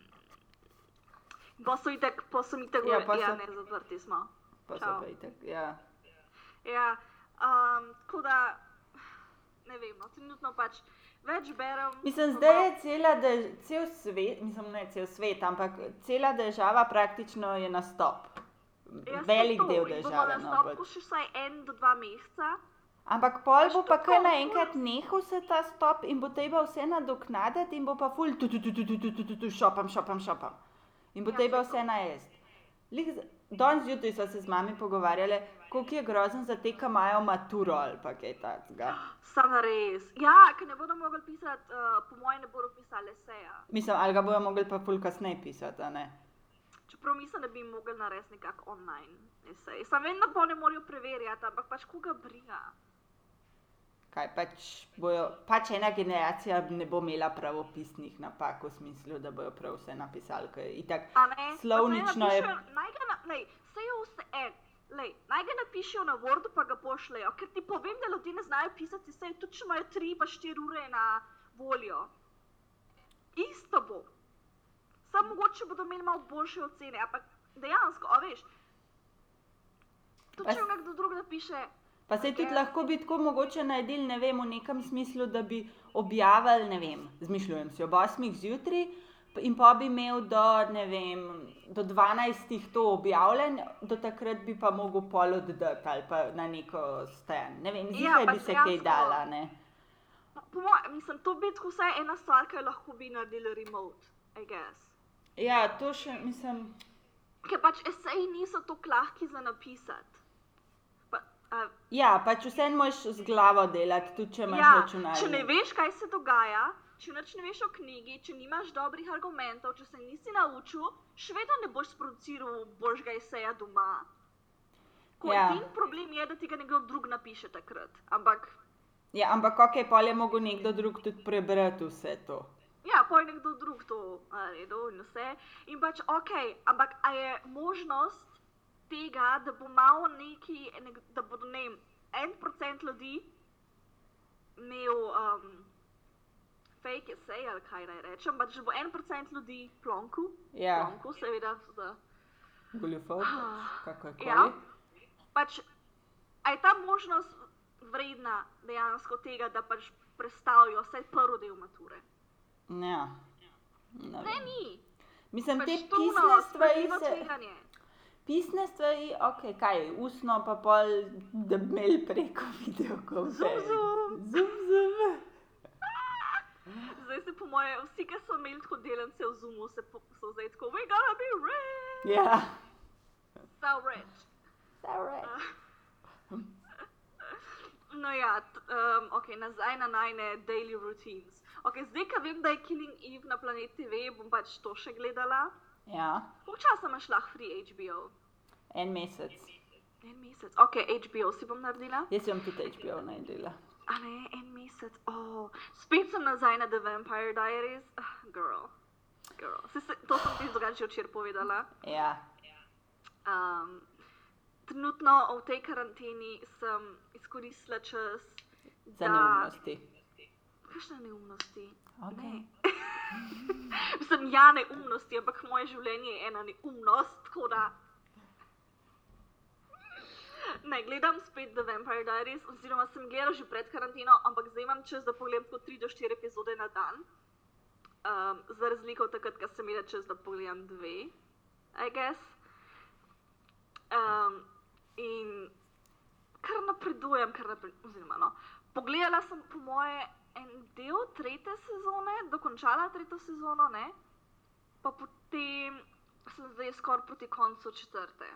pa 1.61 1.75
so 1.77 1.89
itek, 1.91 2.23
pa 2.29 2.41
so 2.43 2.57
itek, 2.59 2.85
Ja, 2.85 2.93
ja, 2.95 3.05
pa 3.05 3.15
ja, 3.15 3.27
so- 3.27 3.35
ne, 3.37 3.63
zaprti 3.63 3.99
smo. 3.99 4.23
Pa 4.67 4.73
so 4.75 4.85
Čau. 4.85 5.01
pa 5.01 5.07
itak, 5.07 5.33
ja. 5.43 5.67
Ja, 6.65 6.87
um, 7.39 7.93
tako 7.99 8.21
da, 8.21 8.39
ne 9.65 9.77
vem, 9.77 9.97
no, 9.97 10.07
trenutno 10.09 10.53
pač 10.53 10.81
več 11.23 11.51
berem. 11.53 11.91
Mislim, 12.03 12.33
zdaj 12.33 12.57
je 12.59 12.73
cela 12.79 13.15
dež, 13.17 13.39
cel 13.63 13.85
svet, 13.93 14.41
mislim, 14.41 14.71
ne 14.71 14.87
cel 14.91 15.05
svet, 15.07 15.43
ampak 15.43 15.71
cela 16.01 16.33
država 16.33 16.85
praktično 16.85 17.55
je 17.57 17.69
na 17.69 17.81
stop. 17.83 18.27
Ja, 19.05 19.21
Velik 19.23 19.59
to, 19.59 19.67
del 19.67 19.87
in 19.87 20.01
bomo 20.01 20.09
države. 20.09 20.27
na 20.29 20.37
No, 20.39 20.53
stopku 20.53 20.75
pač. 20.77 20.89
še 20.89 20.99
vsaj 21.01 21.25
en 21.37 21.65
do 21.65 21.73
dva 21.73 21.93
meseca. 21.95 22.55
Ampak 23.09 23.43
pol 23.43 23.71
bo 23.73 23.83
pa 23.83 23.97
kar 24.05 24.21
naenkrat 24.21 24.75
nehal 24.75 25.21
se 25.21 25.41
ta 25.47 25.63
stop 25.63 26.03
in 26.03 26.19
bo 26.19 26.29
treba 26.29 26.63
vse 26.63 26.85
nadoknaditi 26.85 27.75
in 27.75 27.85
bo 27.85 27.95
pa 27.95 28.09
ful 28.09 28.35
tu 28.37 28.47
tu 28.47 28.61
tu 28.61 28.73
tu 28.73 28.85
tu 28.85 28.97
tu 28.99 29.11
tu 29.11 29.23
tu 29.25 29.35
tu 29.35 29.49
šopam, 29.49 29.89
šopam, 29.89 30.19
šopam. 30.19 30.53
In 31.15 31.23
bo 31.23 31.31
Ja, 31.31 31.37
treba 31.37 31.61
vse 31.61 31.83
najesti. 31.83 32.37
Lih 32.91 33.13
Danes 33.51 33.85
zjutraj 33.85 34.13
so 34.13 34.27
se 34.27 34.41
z 34.41 34.47
mami 34.47 34.75
pogovarjali, 34.79 35.41
koliko 35.69 35.95
je 35.95 36.03
grozen 36.03 36.45
za 36.45 36.55
te, 36.55 36.71
ki 36.77 36.85
imajo 36.85 37.21
maturo 37.21 37.73
ali 37.73 37.97
pa 38.03 38.13
kaj 38.13 38.33
takega. 38.41 38.93
Sam 39.21 39.55
res. 39.65 40.03
Ja, 40.21 40.53
ker 40.59 40.67
ne 40.67 40.75
bodo 40.75 40.95
mogli 40.95 41.21
pisati, 41.25 41.73
uh, 41.73 42.03
po 42.09 42.15
mojem, 42.15 42.41
ne 42.41 42.47
bodo 42.47 42.69
pisali 42.75 43.09
eseja. 43.11 43.55
Mislim, 43.69 43.95
ali 43.99 44.13
ga 44.13 44.21
bojo 44.21 44.39
mogli 44.39 44.67
pa 44.69 44.79
ful 44.79 45.01
kasneje 45.01 45.41
pisati, 45.43 45.81
a 45.81 45.89
ne? 45.89 46.11
Čeprav 46.87 47.15
mislim, 47.15 47.41
da 47.41 47.47
bi 47.47 47.63
mogli 47.63 47.97
narediti 47.97 48.33
nekako 48.33 48.71
online 48.71 49.17
esej. 49.51 49.83
Sam 49.85 50.03
vem, 50.03 50.19
da 50.19 50.29
pa 50.33 50.45
ne 50.45 50.55
morajo 50.55 50.81
preverjati, 50.87 51.45
ampak 51.45 51.69
pač 51.69 51.85
koga 51.85 52.13
briga. 52.13 52.59
Kaj 54.09 54.35
pač 54.35 54.69
bojo, 54.97 55.25
pač 55.47 55.69
ena 55.71 55.91
generacija 55.91 56.61
ne 56.69 56.85
bo 56.85 56.97
imela 56.97 57.29
pravopisnih 57.29 58.19
napak 58.19 58.63
v 58.63 58.69
smislu, 58.69 59.19
da 59.19 59.31
bojo 59.31 59.51
prav 59.51 59.75
vse 59.77 59.95
napisali, 59.95 60.47
ker 60.53 60.65
itak 60.73 61.01
ne? 61.27 61.49
Slovnično 61.57 62.25
je- 62.27 62.41
naj 62.73 62.89
ga, 62.91 63.19
lej, 63.25 63.45
saj 63.73 63.83
je 63.83 63.99
vse 64.01 64.25
en. 64.33 64.53
Lej, 64.91 65.13
naj 65.27 65.43
ga 65.43 65.53
napišejo 65.59 66.03
na 66.03 66.15
Wordu, 66.17 66.49
pa 66.49 66.63
ga 66.63 66.75
pošljejo. 66.75 67.31
Ker 67.37 67.47
ti 67.47 67.61
povem, 67.61 67.97
da 68.01 68.09
ljudje 68.09 68.33
ne 68.33 68.43
znajo 68.43 68.69
pisati, 68.75 69.11
saj 69.11 69.33
tudi 69.33 69.53
če 69.53 69.65
imajo 69.65 69.83
3 69.93 70.15
pa 70.17 70.25
4 70.25 70.59
ure 70.59 70.87
na 70.89 71.21
voljo. 71.55 72.07
Isto 73.35 73.81
bo. 73.81 74.03
Samo 75.11 75.29
mogoče 75.29 75.65
bodo 75.65 75.83
imeli 75.83 76.03
malo 76.03 76.19
boljše 76.19 76.63
ocene, 76.63 76.97
ampak 76.99 77.23
dejansko, 77.55 78.07
a 78.07 78.19
veš. 78.19 78.41
Tudi 80.35 80.55
če 80.55 80.65
nekdo 80.65 80.93
drug 80.93 81.13
napiše, 81.13 81.61
Pa 82.09 82.17
se 82.17 82.31
tudi 82.33 82.53
lahko 82.53 82.83
bi 82.83 82.97
tako 82.97 83.17
mogoče 83.17 83.63
naredili, 83.63 84.07
ne 84.07 84.17
vem, 84.19 84.39
v 84.41 84.45
nekem 84.49 84.81
smislu, 84.83 85.27
da 85.29 85.43
bi 85.43 85.59
objavili, 85.93 86.69
ne 86.69 86.79
vem, 86.79 87.03
zmišljujem 87.21 87.69
si 87.71 87.83
ob 87.83 87.91
8 87.91 88.33
zjutraj 88.41 88.87
in 89.39 89.55
pa 89.55 89.73
bi 89.73 89.85
imel 89.85 90.21
do, 90.21 90.45
ne 90.73 90.85
vem, 90.89 91.21
do 91.67 91.83
12 91.83 92.71
to 92.73 92.87
objavljen, 92.93 93.59
do 93.81 93.95
takrat 93.95 94.41
bi 94.45 94.55
pa 94.59 94.71
mogel 94.71 95.05
pol 95.11 95.33
oddati 95.37 95.87
ali 95.89 96.03
pa 96.09 96.23
na 96.35 96.47
neko 96.47 96.81
stran. 97.21 97.61
Ne 97.61 97.71
vem, 97.71 97.87
Ja, 97.93 97.93
zjutraj 97.93 98.25
bi 98.25 98.31
pač 98.33 98.41
se 98.41 98.53
kaj 98.53 98.77
dala, 98.83 99.25
ne. 99.25 99.49
po 100.33 100.61
mojem, 100.61 100.95
mislim, 100.95 101.19
to 101.19 101.35
bi 101.35 101.53
tako 101.55 101.69
vsaj 101.69 102.01
ena 102.01 102.17
stvar, 102.17 102.47
ki 102.47 102.63
lahko 102.65 102.93
bi 102.93 103.09
naredili 103.09 103.53
remote, 103.63 104.07
I 104.41 104.45
guess. 104.45 104.89
Ja, 105.37 105.67
to 105.79 105.93
še, 105.93 106.17
mislim, 106.23 106.73
ker 107.49 107.61
pač 107.61 107.83
eseji 107.87 108.27
niso 108.33 108.59
tako 108.67 108.89
lahki 108.89 109.27
za 109.27 109.41
napisati. 109.41 110.18
Pa, 111.49 111.57
a, 111.57 111.69
Ja, 111.91 112.19
pač 112.19 112.45
vse 112.45 112.69
moš 112.71 112.93
z 113.11 113.23
glavo 113.23 113.67
delati, 113.67 114.13
tudi 114.15 114.33
če 114.33 114.43
imaš 114.43 114.59
ja, 114.59 114.73
računalnik. 114.75 115.19
če 115.19 115.29
ne 115.29 115.43
veš, 115.45 115.73
kaj 115.73 115.91
se 115.93 116.07
dogaja, 116.07 116.65
če 116.99 117.13
nič 117.13 117.35
ne 117.35 117.43
veš 117.43 117.61
o 117.61 117.69
knjigi, 117.69 118.19
če 118.21 118.33
nimaš 118.35 118.71
dobrih 118.71 119.09
argumentov, 119.09 119.73
če 119.73 119.85
se 119.85 119.97
nisi 119.99 120.31
naučil, 120.31 120.85
še 121.17 121.33
vedno 121.33 121.57
ne 121.61 121.67
boš 121.69 121.87
sproduciral 121.87 122.53
božjega 122.77 123.11
eseja 123.13 123.53
doma. 123.55 123.89
Ko 125.19 125.33
Ja. 125.33 125.47
edini 125.49 125.65
problem 125.73 126.13
je, 126.13 126.25
da 126.25 126.35
ti 126.35 126.47
ga 126.47 126.55
nekdo 126.55 126.79
drug 126.81 127.07
napiše 127.07 127.49
takrat. 127.49 127.89
Ampak, 128.09 128.47
Ja, 129.11 129.31
ampak 129.33 129.57
ok, 129.59 129.89
pol 129.89 130.05
je 130.05 130.13
mogel 130.15 130.39
nekdo 130.41 130.71
drug 130.71 131.01
tudi 131.01 131.23
prebrati 131.23 131.83
vse 131.85 132.15
to. 132.27 132.45
ja, 132.85 133.01
poj 133.03 133.25
nekdo 133.25 133.55
drug 133.55 133.83
to 133.83 133.97
naredil 134.31 134.89
in 134.89 135.01
vse. 135.01 135.25
In 135.67 135.79
pač 135.79 135.99
ok, 136.07 136.29
ampak 136.65 136.93
a 137.01 137.11
je 137.11 137.31
možnost 137.47 138.21
tega, 138.89 139.39
da 139.39 139.51
bo 139.53 139.67
malo 139.69 140.07
neki, 140.09 140.57
nek- 140.81 141.01
da 141.09 141.21
bodo 141.23 141.45
ne 141.47 141.59
vem, 141.59 141.77
en 142.13 142.33
procent 142.39 142.83
ljudi 142.83 143.19
imel 144.57 144.97
um, 145.05 145.65
fake 146.77 147.13
essay 147.13 147.47
ali 147.47 147.61
kaj 147.61 147.87
naj 147.87 148.01
rečem, 148.01 148.37
pač 148.37 148.59
bo 148.59 148.71
en 148.73 148.91
procent 148.91 149.31
ljudi 149.31 149.69
plonku, 149.83 150.21
Ja. 150.53 150.79
plonku 150.81 151.13
seveda, 151.13 151.55
za, 151.69 151.95
Goljufov, 152.73 153.23
kakorkoli. 153.85 154.27
Ja. 154.27 154.51
pač, 155.33 155.59
a 156.43 156.51
je 156.51 156.61
ta 156.61 156.73
možnost 156.79 157.35
vredna 157.83 158.35
dejansko 158.63 159.17
tega, 159.17 159.49
da 159.49 159.61
pač 159.63 159.87
predstavijo 160.17 160.81
vsaj 160.81 161.03
prvi 161.05 161.39
del 161.39 161.55
mature? 161.55 162.01
Ja. 162.69 163.07
Ne 163.93 164.21
Ne, 164.21 164.39
ni. 164.45 164.79
Mislim, 165.31 165.59
Pač 165.59 165.65
te 165.67 165.87
to 165.89 165.97
pisne 165.97 166.21
no, 166.25 166.41
stvari 166.41 166.89
se... 166.89 166.99
tveganje. 167.05 167.53
Pisne 168.29 168.67
stvari, 168.67 169.07
ok, 169.21 169.39
kaj, 169.59 169.79
usno 169.97 170.35
pa 170.45 170.53
pol, 170.61 170.91
da 171.49 171.57
imeli 171.57 171.95
preko 172.05 172.45
videokonferenc. 172.61 173.65
Zum, 173.67 174.29
zum. 174.29 174.51
Zum, 174.69 174.91
zum. 174.99 175.15
Zdaj 177.03 177.21
se 177.25 177.33
po 177.33 177.45
moje, 177.45 177.71
vsi, 177.87 178.05
ki 178.05 178.19
so 178.27 178.37
imeli 178.37 178.61
tako 178.61 178.77
delence 178.85 179.23
v 179.25 179.33
Zoomu, 179.41 179.67
se 179.73 179.81
po, 179.81 179.97
so 180.19 180.29
zdaj 180.35 180.49
tako, 180.53 180.69
we 180.75 180.83
gotta 180.91 181.13
be 181.17 181.29
rich, 181.47 182.13
Ja. 182.15 182.41
so 183.61 183.79
rich. 183.89 184.15
Sorry. 184.83 185.23
No 187.93 188.11
ja, 188.13 188.35
t, 188.41 188.59
um, 188.69 189.09
ok, 189.17 189.27
nazaj 189.41 189.77
na 189.77 189.87
najne 189.87 190.37
daily 190.47 190.77
routines. 190.77 191.41
Ok, 191.65 191.81
zdaj, 191.89 192.05
ko 192.13 192.21
vem, 192.21 192.37
da 192.41 192.49
je 192.53 192.61
Killing 192.63 192.93
Eve 193.03 193.25
na 193.27 193.37
Planet 193.41 193.73
TV, 193.75 194.05
bom 194.17 194.29
pač 194.29 194.59
to 194.63 194.75
še 194.77 194.93
gledala. 194.93 195.47
Ja, 195.89 196.21
Koliko 196.45 196.61
časa 196.61 196.87
imaš 196.87 197.09
lahko 197.09 197.33
free 197.33 197.63
HBO? 197.65 198.11
En 198.75 198.93
mesec. 198.93 199.31
En 200.03 200.15
mesec. 200.21 200.51
Ok, 200.59 200.75
HBO 201.07 201.31
si 201.31 201.45
bom 201.45 201.61
naredila. 201.61 202.05
Jaz 202.09 202.23
sem 202.23 202.41
tudi 202.41 202.71
HBO 202.77 203.01
naredila. 203.01 203.53
A 203.89 203.99
ne, 203.99 204.27
en 204.33 204.53
mesec. 204.53 204.93
Oh, 205.07 205.49
spet 205.73 206.11
sem 206.11 206.23
nazaj 206.23 206.57
na 206.57 206.67
The 206.67 206.79
Vampire 206.79 207.33
Diaries. 207.33 207.85
Uh, 207.97 208.31
girl. 208.33 208.69
Girl. 209.37 209.67
Se, 209.73 209.81
se, 209.81 209.95
to 210.07 210.17
sem 210.17 210.37
ti 210.37 210.51
drugače 210.53 210.85
včeraj 210.85 211.11
povedala. 211.11 211.65
Ja, 211.87 212.17
Um, 213.29 213.81
trenutno 214.65 215.37
v 215.37 215.41
tej 215.45 215.59
karanteni 215.61 216.41
sem 216.59 216.97
izkoristila 217.13 217.79
čas 217.79 218.21
za 218.85 219.05
neumnosti. 219.05 219.75
Kakšne 220.65 220.97
neumnosti? 221.03 221.65
Okay. 221.99 222.15
Ne. 222.17 222.47
Mislim, 223.99 224.31
ja, 224.31 224.51
neumnosti, 224.51 225.17
ampak 225.17 225.43
moje 225.49 225.67
življenje 225.67 226.09
je 226.09 226.27
ena 226.27 226.43
neumnost, 226.43 227.15
tako 227.27 227.47
da. 227.51 227.69
Ne, 230.63 230.83
gledam 230.83 231.19
spet 231.19 231.53
The 231.53 231.63
Vampire 231.63 232.03
Diaries, 232.03 232.45
oziroma 232.49 232.87
sem 232.87 233.09
gledala 233.09 233.33
že 233.33 233.45
pred 233.45 233.71
karanteno, 233.71 234.19
ampak 234.25 234.49
zdaj 234.49 234.63
imam 234.63 234.83
čas, 234.83 235.03
da 235.03 235.13
pogledam 235.13 235.47
po 235.51 235.57
3 235.57 235.79
do 235.79 235.87
4 235.87 236.13
epizode 236.17 236.55
na 236.55 236.67
dan. 236.67 237.03
Um, 237.99 238.41
za 238.49 238.69
razliko 238.69 239.03
od 239.03 239.11
takrat, 239.11 239.37
ko 239.37 239.47
sem 239.47 239.69
imela 239.69 239.83
čas, 239.83 240.05
da 240.05 240.15
pogledam 240.15 240.67
dve, 240.67 241.09
I 241.85 241.89
guess. 241.93 242.19
Um, 243.91 244.43
in 244.97 245.49
kar 246.41 246.63
napredujem, 246.67 247.31
kar 247.31 247.47
napredujem. 247.47 247.89
Oziroma, 247.89 248.17
no. 248.17 248.31
Pogledala 248.73 249.21
sem 249.21 249.41
po 249.51 249.57
moje 249.57 250.07
en 250.35 250.51
del 250.75 251.07
tretje 251.15 251.57
sezone, 251.65 252.15
dokončala 252.31 252.89
tretjo 252.89 253.19
sezono, 253.19 253.67
ne? 253.67 253.89
pa 254.81 254.91
potem 254.91 255.79
sem 256.35 256.47
zdaj 256.53 256.73
skoraj 256.73 257.05
proti 257.07 257.27
koncu 257.27 257.71
četrte. 257.71 258.27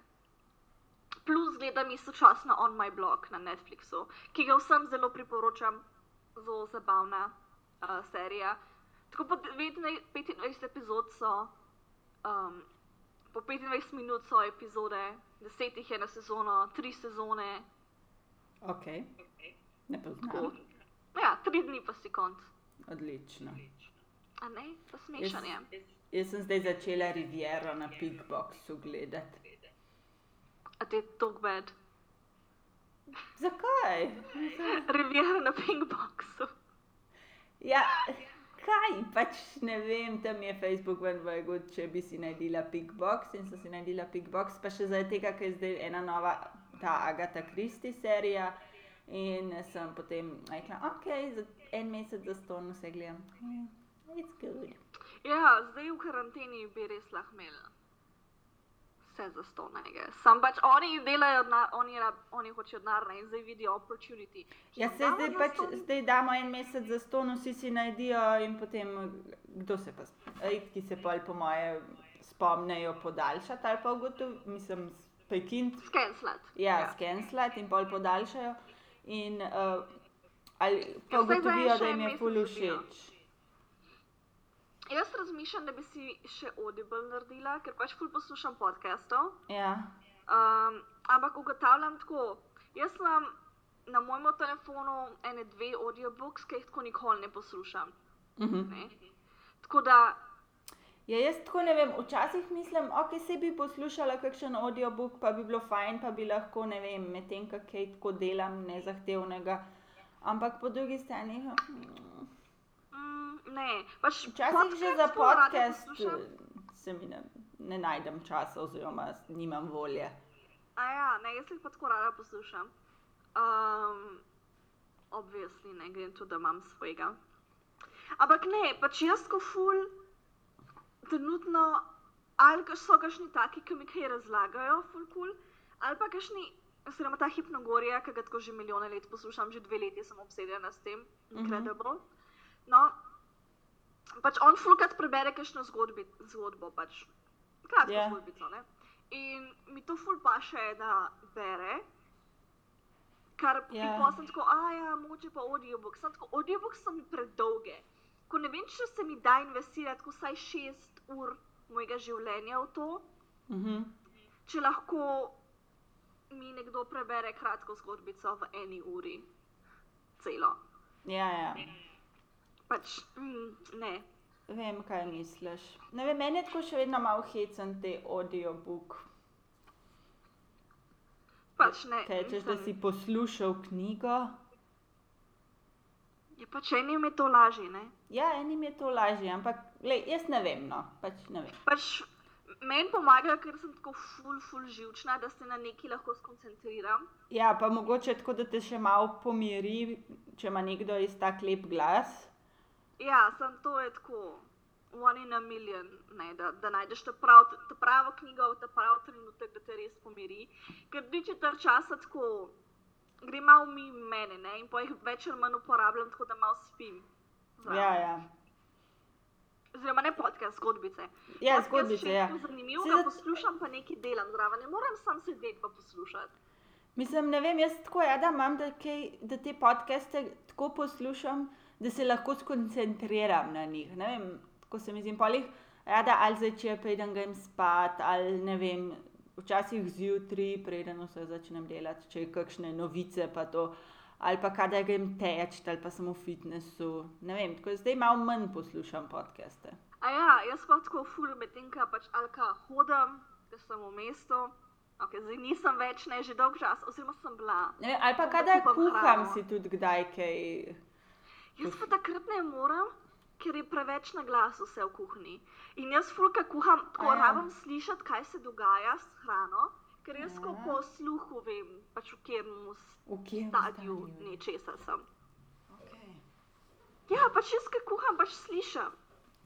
Plus 1.25 1.57
gledam 1.57 1.91
istočasno 1.91 2.55
On 2.59 2.75
My 2.75 2.91
Blog 2.95 3.27
na 3.31 3.37
Netflixu, 3.37 4.05
ki 4.33 4.45
ga 4.45 4.55
vsem 4.55 4.87
zelo 4.87 5.09
priporočam, 5.09 5.83
zelo 6.35 6.65
zabavna 6.67 7.25
uh, 7.25 8.05
serija. 8.11 8.57
Tako 9.09 9.25
po 9.25 9.35
29 9.35 9.99
25 10.13 10.65
epizod 10.65 11.13
so, 11.17 11.47
um, 12.25 12.61
po 13.33 13.39
25 13.41 13.93
minut 13.93 14.25
so 14.29 14.43
epizode, 14.43 15.13
10 15.41 15.77
jih 15.77 15.91
je 15.91 15.97
na 15.97 16.07
sezono, 16.07 16.69
3 16.77 16.93
sezone, 16.93 17.63
Ok, 18.63 18.85
ne 19.87 20.03
poznam. 20.03 20.51
Ja, 21.21 21.37
3 21.45 21.65
dni 21.67 21.81
pa 21.85 21.93
si 21.93 22.09
konc. 22.09 22.37
Odlično. 22.87 23.51
A 24.41 24.49
ne, 24.49 24.63
pa 24.91 24.97
smešan 24.97 25.45
je. 25.45 25.83
Jaz 26.11 26.29
sem 26.29 26.43
zdaj 26.43 26.59
začela 26.59 27.11
Riviero 27.11 27.75
na 27.75 27.89
Pickboxu 27.99 28.77
gledati. 28.77 29.52
A 30.83 30.85
te 30.85 30.95
je 30.95 31.03
tako 31.19 31.39
bad. 31.39 31.71
Zakaj? 33.39 34.11
Riviera 34.87 35.39
na 35.39 35.51
Pinkboxu. 35.55 36.47
Ja, 37.63 37.83
kaj, 38.65 38.97
pač 39.15 39.39
ne 39.61 39.77
vem, 39.79 40.17
tam 40.25 40.43
je 40.43 40.55
Facebook 40.59 40.99
ven 41.05 41.21
vrgel, 41.23 41.61
če 41.75 41.87
bi 41.93 42.01
si 42.03 42.19
naredila 42.19 42.65
Pickbox 42.73 43.31
in 43.39 43.47
so 43.47 43.59
si 43.61 43.71
naredila 43.71 44.09
Pickbox, 44.11 44.59
pa 44.59 44.71
še 44.75 44.89
zaradi 44.91 45.15
tega, 45.15 45.31
ker 45.39 45.47
je 45.47 45.55
zdaj 45.55 45.77
ena 45.87 46.01
nova, 46.03 46.33
ta 46.81 46.97
Agatha 47.07 47.45
Christie 47.53 47.95
serija. 48.03 48.49
In 49.07 49.55
sem 49.71 49.95
potem 49.95 50.33
rekla, 50.51 50.81
ok, 50.89 51.07
za 51.37 51.47
en 51.79 51.95
mesec 51.95 52.27
za 52.27 52.35
ston 52.41 52.67
vse 52.73 52.91
gledam. 52.91 53.23
It's 54.17 54.35
good. 54.43 54.75
Ja, 55.23 55.61
zdaj 55.71 55.93
v 55.93 56.01
karanteni 56.03 56.67
bi 56.75 56.91
res 56.91 57.07
lahko 57.15 57.39
imel 57.39 57.72
vse 59.13 59.29
za 59.29 59.43
sto 59.43 59.69
nekaj. 59.73 60.11
Sam 60.23 60.41
pač 60.41 60.57
oni 60.63 60.99
delajo, 61.05 61.43
na, 61.43 61.69
oni, 61.73 61.99
rab- 61.99 62.21
oni 62.31 62.49
hočejo 62.49 62.79
denar 62.79 63.03
in 63.19 63.27
zdaj 63.27 63.41
vidijo 63.41 63.75
opportunity. 63.75 64.45
Ja, 64.75 64.89
se 64.89 65.05
zdaj 65.15 65.33
pač, 65.37 65.57
zdaj 65.83 66.01
damo 66.01 66.33
en 66.33 66.49
mesec 66.49 66.87
za 66.87 66.99
ston, 66.99 67.35
vsi 67.35 67.53
si 67.53 67.71
naredijo 67.71 68.39
in 68.45 68.59
potem, 68.59 68.93
kdo 69.45 69.77
se 69.77 69.93
pa, 69.97 70.03
ki 70.73 70.81
se 70.81 70.97
pol 71.03 71.19
po 71.25 71.33
moje 71.33 71.81
spomnejo 72.21 72.95
podaljšati 73.03 73.67
ali 73.67 73.77
pa 73.83 73.91
ugotovijo, 73.91 74.39
mislim, 74.45 74.91
prekiniti 75.29 75.77
Scanslat. 75.77 76.41
Ja, 76.55 76.79
ja. 76.79 76.91
skenslati 76.93 77.59
in 77.59 77.69
pol 77.69 77.89
podaljšajo. 77.89 78.55
In, 79.05 79.41
uh, 79.41 79.83
ali 80.57 80.95
pa 81.09 81.17
Ja, 81.17 81.23
zdaj 81.23 81.39
ugotovijo, 81.39 81.77
da 81.77 81.85
jim 81.85 82.01
je 82.01 82.17
ful 82.17 82.33
dobijo. 82.33 82.79
Jaz 84.93 85.13
razmišljam, 85.17 85.65
da 85.65 85.71
bi 85.71 85.83
si 85.83 86.13
še 86.37 86.51
Audible 86.57 87.01
naredila, 87.09 87.57
ker 87.65 87.73
pač 87.77 87.95
ful 87.97 88.11
poslušam 88.13 88.55
podcastov. 88.59 89.31
Ja, 89.49 89.77
Um, 90.23 90.81
ampak 91.03 91.37
ugotavljam 91.37 91.99
tako, 91.99 92.37
jaz 92.75 92.91
imam 92.99 93.25
na 93.85 93.99
mojem 93.99 94.25
telefonu 94.37 95.07
ene 95.23 95.43
dve 95.43 95.73
audiobooks, 95.75 96.45
ki 96.45 96.55
jih 96.55 96.65
tako 96.65 96.81
nikoli 96.81 97.21
ne 97.21 97.29
poslušam. 97.29 97.91
mhm. 98.39 98.69
Ne? 98.71 98.87
Tako 99.61 99.81
da, 99.81 100.15
ja, 101.07 101.19
jaz 101.19 101.35
tako 101.45 101.61
ne 101.61 101.73
vem, 101.73 101.91
včasih 101.99 102.51
mislim, 102.51 102.89
ok, 102.91 103.19
se 103.27 103.37
bi 103.37 103.57
poslušala 103.57 104.17
kakšen 104.21 104.55
audiobook, 104.55 105.19
pa 105.19 105.31
bi 105.31 105.43
bilo 105.43 105.59
fajn, 105.59 105.99
pa 106.01 106.11
bi 106.11 106.25
lahko, 106.25 106.65
ne 106.65 106.79
vem, 106.79 107.11
medtem, 107.11 107.49
kaj 107.49 107.91
tako 107.93 108.11
delam, 108.11 108.63
nezahtevnega. 108.63 109.65
Ampak 110.21 110.61
po 110.61 110.69
drugi 110.69 110.97
strani, 110.97 111.41
hm, 111.41 112.27
mm, 112.93 113.53
ne, 113.53 113.69
pač 114.01 114.27
včasih 114.27 114.79
že 114.79 114.95
za 114.95 115.07
podcast 115.07 115.87
se 116.83 116.93
mi 116.93 117.05
ne, 117.05 117.21
ne 117.59 117.77
najdem 117.77 118.23
časa, 118.25 118.61
oziroma 118.61 119.13
nimam 119.29 119.69
volje. 119.71 120.09
A 120.75 120.85
ja, 120.91 121.17
ne, 121.23 121.35
jaz 121.35 121.51
jih 121.51 121.61
pa 121.63 121.69
tako 121.69 121.89
rada 121.89 122.11
poslušam. 122.17 122.71
Um, 123.39 124.19
obvisli, 125.11 125.73
ne 125.73 125.89
grem 125.89 126.11
tu, 126.13 126.25
da 126.25 126.35
imam 126.35 126.61
svojega. 126.61 127.13
Ampak 128.17 128.45
ne, 128.45 128.73
pač 128.81 129.01
jaz 129.01 129.27
ko 129.29 129.39
ful, 129.39 129.85
trenutno, 131.09 131.63
ali 132.41 132.65
kaš 132.65 132.85
so 132.87 132.97
kakšni 132.99 133.29
taki, 133.33 133.61
ki 133.61 133.77
mi 133.77 133.87
kaj 133.89 134.09
razlagajo, 134.15 134.81
ful 134.91 135.05
kul, 135.13 135.31
ali 135.79 135.97
pa 136.01 136.09
kakšni, 136.09 136.45
oziroma 136.89 137.17
ta 137.17 137.29
hipnogorija, 137.29 138.01
ki 138.03 138.13
ga 138.17 138.25
tako 138.25 138.39
že 138.39 138.53
milijone 138.53 138.89
let 138.89 139.09
poslušam, 139.09 139.51
že 139.51 139.63
dve 139.63 139.79
leti 139.85 140.03
sem 140.03 140.19
obsedena 140.19 140.71
s 140.71 140.81
tem, 140.83 141.05
incredible. 141.31 141.99
No, 142.67 142.91
pač 144.21 144.37
on 144.41 144.55
fulkrat 144.55 144.95
prebere 144.97 145.33
kakšno 145.33 145.63
zgodbi, 145.63 146.05
zgodbo, 146.31 146.71
pač 146.71 147.05
kratko 147.67 147.91
Ja. 147.91 148.09
zgodbico, 148.09 148.49
ne. 148.49 148.63
In 149.11 149.43
mi 149.67 149.81
to 149.81 149.95
ful 149.97 150.19
paše, 150.19 150.75
da 150.77 151.09
bere. 151.35 151.83
Kar 153.37 153.65
Ja. 153.71 153.83
yeah. 153.83 153.99
pa 153.99 154.11
sem 154.15 154.27
tako, 154.27 154.41
a 154.41 154.73
ja, 154.73 154.95
mogoče 154.95 155.29
pa 155.29 155.41
audiobook. 155.41 155.97
Sem 155.97 156.11
tako, 156.11 156.27
audiobook 156.31 156.75
so 156.75 156.91
mi 156.91 157.03
predolge. 157.03 157.75
Ko 158.27 158.37
ne 158.37 158.47
vem, 158.49 158.65
če 158.67 158.87
se 158.87 159.03
mi 159.03 159.15
da 159.21 159.39
investirati 159.41 160.01
vsaj 160.09 160.35
šest 160.35 161.01
ur 161.07 161.35
mojega 161.69 161.97
življenja 161.97 162.59
v 162.59 162.67
to, 162.73 163.01
Mhm. 163.49 163.83
če 164.47 164.61
lahko 164.61 165.31
mi 166.31 166.53
nekdo 166.53 166.83
prebere 166.85 167.33
kratko 167.33 167.75
zgodbico 167.75 168.35
v 168.35 168.47
eni 168.53 168.81
uri, 168.81 169.21
celo. 170.19 170.55
Ja, 171.05 171.27
ja. 171.29 171.53
Pač, 172.67 172.99
mm, 173.17 173.79
ne. 173.81 173.93
Vem, 174.47 174.83
kaj 174.87 175.05
misliš. 175.07 175.63
Ne 175.91 176.05
vem, 176.05 176.17
meni 176.19 176.41
je 176.41 176.45
tako 176.49 176.61
še 176.67 176.77
vedno 176.81 176.99
malo 176.99 177.23
hecen 177.33 177.77
te 177.81 177.95
audiobook. 178.03 178.97
Pač 181.57 181.83
ne. 181.91 182.03
Kaj 182.07 182.23
češ, 182.31 182.47
da 182.47 182.57
si 182.63 182.73
poslušal 182.85 183.55
knjigo? 183.67 184.15
Je 186.41 186.47
pač 186.51 186.73
enim 186.75 187.05
je 187.07 187.11
to 187.15 187.27
lažje, 187.31 187.69
ne? 187.71 187.83
Ja, 188.09 188.33
enim 188.39 188.63
je 188.63 188.73
to 188.77 188.89
lažje, 188.91 189.29
ampak 189.31 189.61
lej, 189.85 190.03
jaz 190.11 190.27
ne 190.27 190.41
vem, 190.43 190.65
no, 190.67 190.81
pač 191.01 191.29
ne 191.29 191.45
vem. 191.45 191.61
Pač 191.63 192.01
meni 192.67 192.89
pomaga, 192.91 193.37
ker 193.43 193.55
sem 193.61 193.71
tako 193.77 193.93
ful, 193.95 194.39
ful 194.49 194.65
živčna, 194.67 195.17
da 195.21 195.29
se 195.29 195.47
na 195.47 195.57
neki 195.61 195.87
lahko 195.91 196.15
skoncentriram. 196.17 197.07
Ja, 197.31 197.53
pa 197.59 197.69
mogoče 197.69 198.17
tako, 198.19 198.35
da 198.39 198.45
te 198.49 198.61
še 198.61 198.81
malo 198.81 199.13
pomiri, 199.23 199.99
če 200.37 200.49
ima 200.51 200.61
nekdo 200.65 200.97
iz 201.05 201.15
tak 201.21 201.45
lep 201.45 201.69
glas. 201.71 202.11
Ja, 202.99 203.31
sem 203.37 203.57
to 203.63 203.79
je 203.79 203.93
tako. 203.93 204.39
One 204.93 205.21
in 205.21 205.33
a 205.33 205.39
million, 205.39 205.87
ne, 206.11 206.33
da, 206.33 206.51
da 206.51 206.69
najdeš 206.69 207.01
ta, 207.03 207.11
prav, 207.13 207.45
ta 207.69 207.75
pravo 207.75 208.11
knjigo 208.19 208.55
ta 208.55 208.67
pravi 208.67 208.99
trenutek, 209.05 209.53
da 209.53 209.59
te 209.59 209.75
res 209.75 209.95
pomiri. 210.03 210.47
Ker 210.91 211.07
tri 211.09 211.23
četrt 211.25 211.61
časa 211.61 211.97
tako 211.97 212.49
gre 213.21 213.41
malo 213.41 213.65
mimo 213.65 214.05
mene 214.05 214.37
ne, 214.37 214.59
in 214.59 214.67
po 214.67 214.79
jih 214.79 214.91
več 215.03 215.27
ali 215.27 215.39
manj 215.39 215.55
uporabljam, 215.55 216.11
tako 216.11 216.25
da 216.25 216.35
malo 216.35 216.55
spim. 216.67 217.01
zraven. 217.57 217.79
Ja, 217.81 217.93
ja. 217.95 218.19
Oziroma 219.75 220.01
ne 220.01 220.11
podcast, 220.15 220.57
zgodbice. 220.57 221.01
Ja, 221.41 221.55
Podcast 221.55 221.67
zgodbice, 221.69 222.05
še 222.05 222.13
ja. 222.13 222.27
Zanimivo, 222.41 222.83
ga 222.83 222.97
da- 222.99 223.03
poslušam, 223.03 223.57
pa 223.59 223.67
nekaj 223.67 223.95
delam 223.95 224.29
zraven. 224.31 224.59
Ne 224.59 224.67
moram 224.67 224.97
sam 224.97 225.21
sedeti 225.21 225.57
pa 225.61 225.69
poslušati. 225.69 226.33
Mislim, 226.95 227.29
ne 227.29 227.41
vem, 227.41 227.59
jaz 227.59 227.73
tako 227.83 228.01
ja, 228.01 228.17
da 228.17 228.29
imam, 228.29 228.57
da, 228.57 228.69
kaj, 228.83 229.07
da 229.21 229.37
te 229.37 229.53
podcaste 229.59 230.21
tako 230.47 230.69
poslušam, 230.69 231.47
da 231.79 231.89
se 231.89 232.05
lahko 232.05 232.35
skoncentriram 232.35 233.53
na 233.53 233.65
njih. 233.65 233.97
Ne 233.97 234.07
vem, 234.07 234.39
ko 234.69 234.79
se 234.79 234.93
mi 234.93 235.01
zdi, 235.01 235.17
polih, 235.17 235.43
ja, 235.85 236.03
da 236.03 236.17
ali 236.21 236.37
začne, 236.37 236.77
preden 236.81 237.13
grem 237.13 237.35
spat, 237.35 237.99
ali 237.99 238.37
ne 238.37 238.57
vem, 238.57 238.91
včasih 239.37 239.89
zjutraj, 239.89 240.63
preden 240.65 241.01
vse 241.03 241.25
začnem 241.25 241.67
delati, 241.67 242.07
če 242.09 242.19
je 242.19 242.31
kakšne 242.31 242.73
novice, 242.73 243.27
pa 243.33 243.45
to. 243.45 243.73
Ali 244.19 244.37
pa 244.39 244.53
kadar 244.55 244.83
grem 244.87 245.17
teč, 245.19 245.57
ali 245.67 245.81
pa 245.81 245.89
sem 245.91 246.05
v 246.07 246.13
fitnessu. 246.15 247.09
Ne 247.21 247.35
vem, 247.35 247.55
tako 247.57 247.73
da 247.73 247.81
zdaj 247.81 247.95
malo 247.95 248.23
manj 248.23 248.45
poslušam 248.53 249.09
podcaste. 249.11 249.73
A 249.99 250.11
ja, 250.11 250.29
jaz 250.51 250.63
pa 250.67 250.77
tako 250.79 251.03
ful 251.03 251.35
medtem, 251.39 251.71
ko 251.71 251.83
pač 251.91 252.07
ali 252.13 252.29
ka 252.31 252.53
hodim, 252.67 253.17
ker 253.49 253.59
sem 253.59 253.79
v 253.79 253.91
mestu. 253.97 254.39
Okay, 255.03 255.19
zdaj 255.19 255.37
nisem 255.41 255.75
več, 255.81 256.05
ne 256.07 256.21
že 256.23 256.37
dolg 256.39 256.55
čas, 256.59 256.83
oziroma 256.87 257.13
sem 257.19 257.35
bila. 257.35 257.73
Ne 257.81 257.97
ali 257.99 258.15
pa 258.15 258.25
Da 258.25 258.31
kadar 258.31 258.61
kuham, 258.63 258.95
hrano. 258.95 259.25
si 259.33 259.43
tudi 259.43 259.69
kdaj 259.69 260.05
kaj. 260.15 260.35
Jaz 261.57 261.75
pa 261.79 261.87
takrat 261.87 262.27
ne 262.27 262.41
morem, 262.41 262.87
ker 263.37 263.55
je 263.55 263.63
preveč 263.69 264.13
na 264.13 264.23
glas 264.23 264.59
vse 264.59 264.85
v 264.85 264.91
kuhinji. 264.97 265.35
In 265.75 265.91
jaz 265.91 266.11
fulka 266.11 266.43
kuham, 266.43 266.85
tako 266.93 267.11
ja. 267.11 267.19
rabim 267.21 267.49
slišati, 267.51 268.03
kaj 268.03 268.23
se 268.25 268.39
dogaja 268.39 268.97
s 268.97 269.07
hrano, 269.21 269.69
ker 270.05 270.19
jaz 270.19 270.33
Ja. 270.39 270.55
po 270.65 270.81
sluhu 270.81 271.41
vem, 271.45 271.69
pač 271.93 272.11
v 272.13 272.17
katerem 272.17 272.75
stadiju 272.75 273.49
stadiju? 273.49 274.07
nečesa 274.19 274.77
sem. 274.85 275.05
Okay. 275.77 276.13
Ja, 277.09 277.29
pač 277.33 277.53
jaz, 277.53 277.67
ki 277.69 277.79
kuham, 277.85 278.17
pač 278.17 278.29
slišim. 278.29 278.91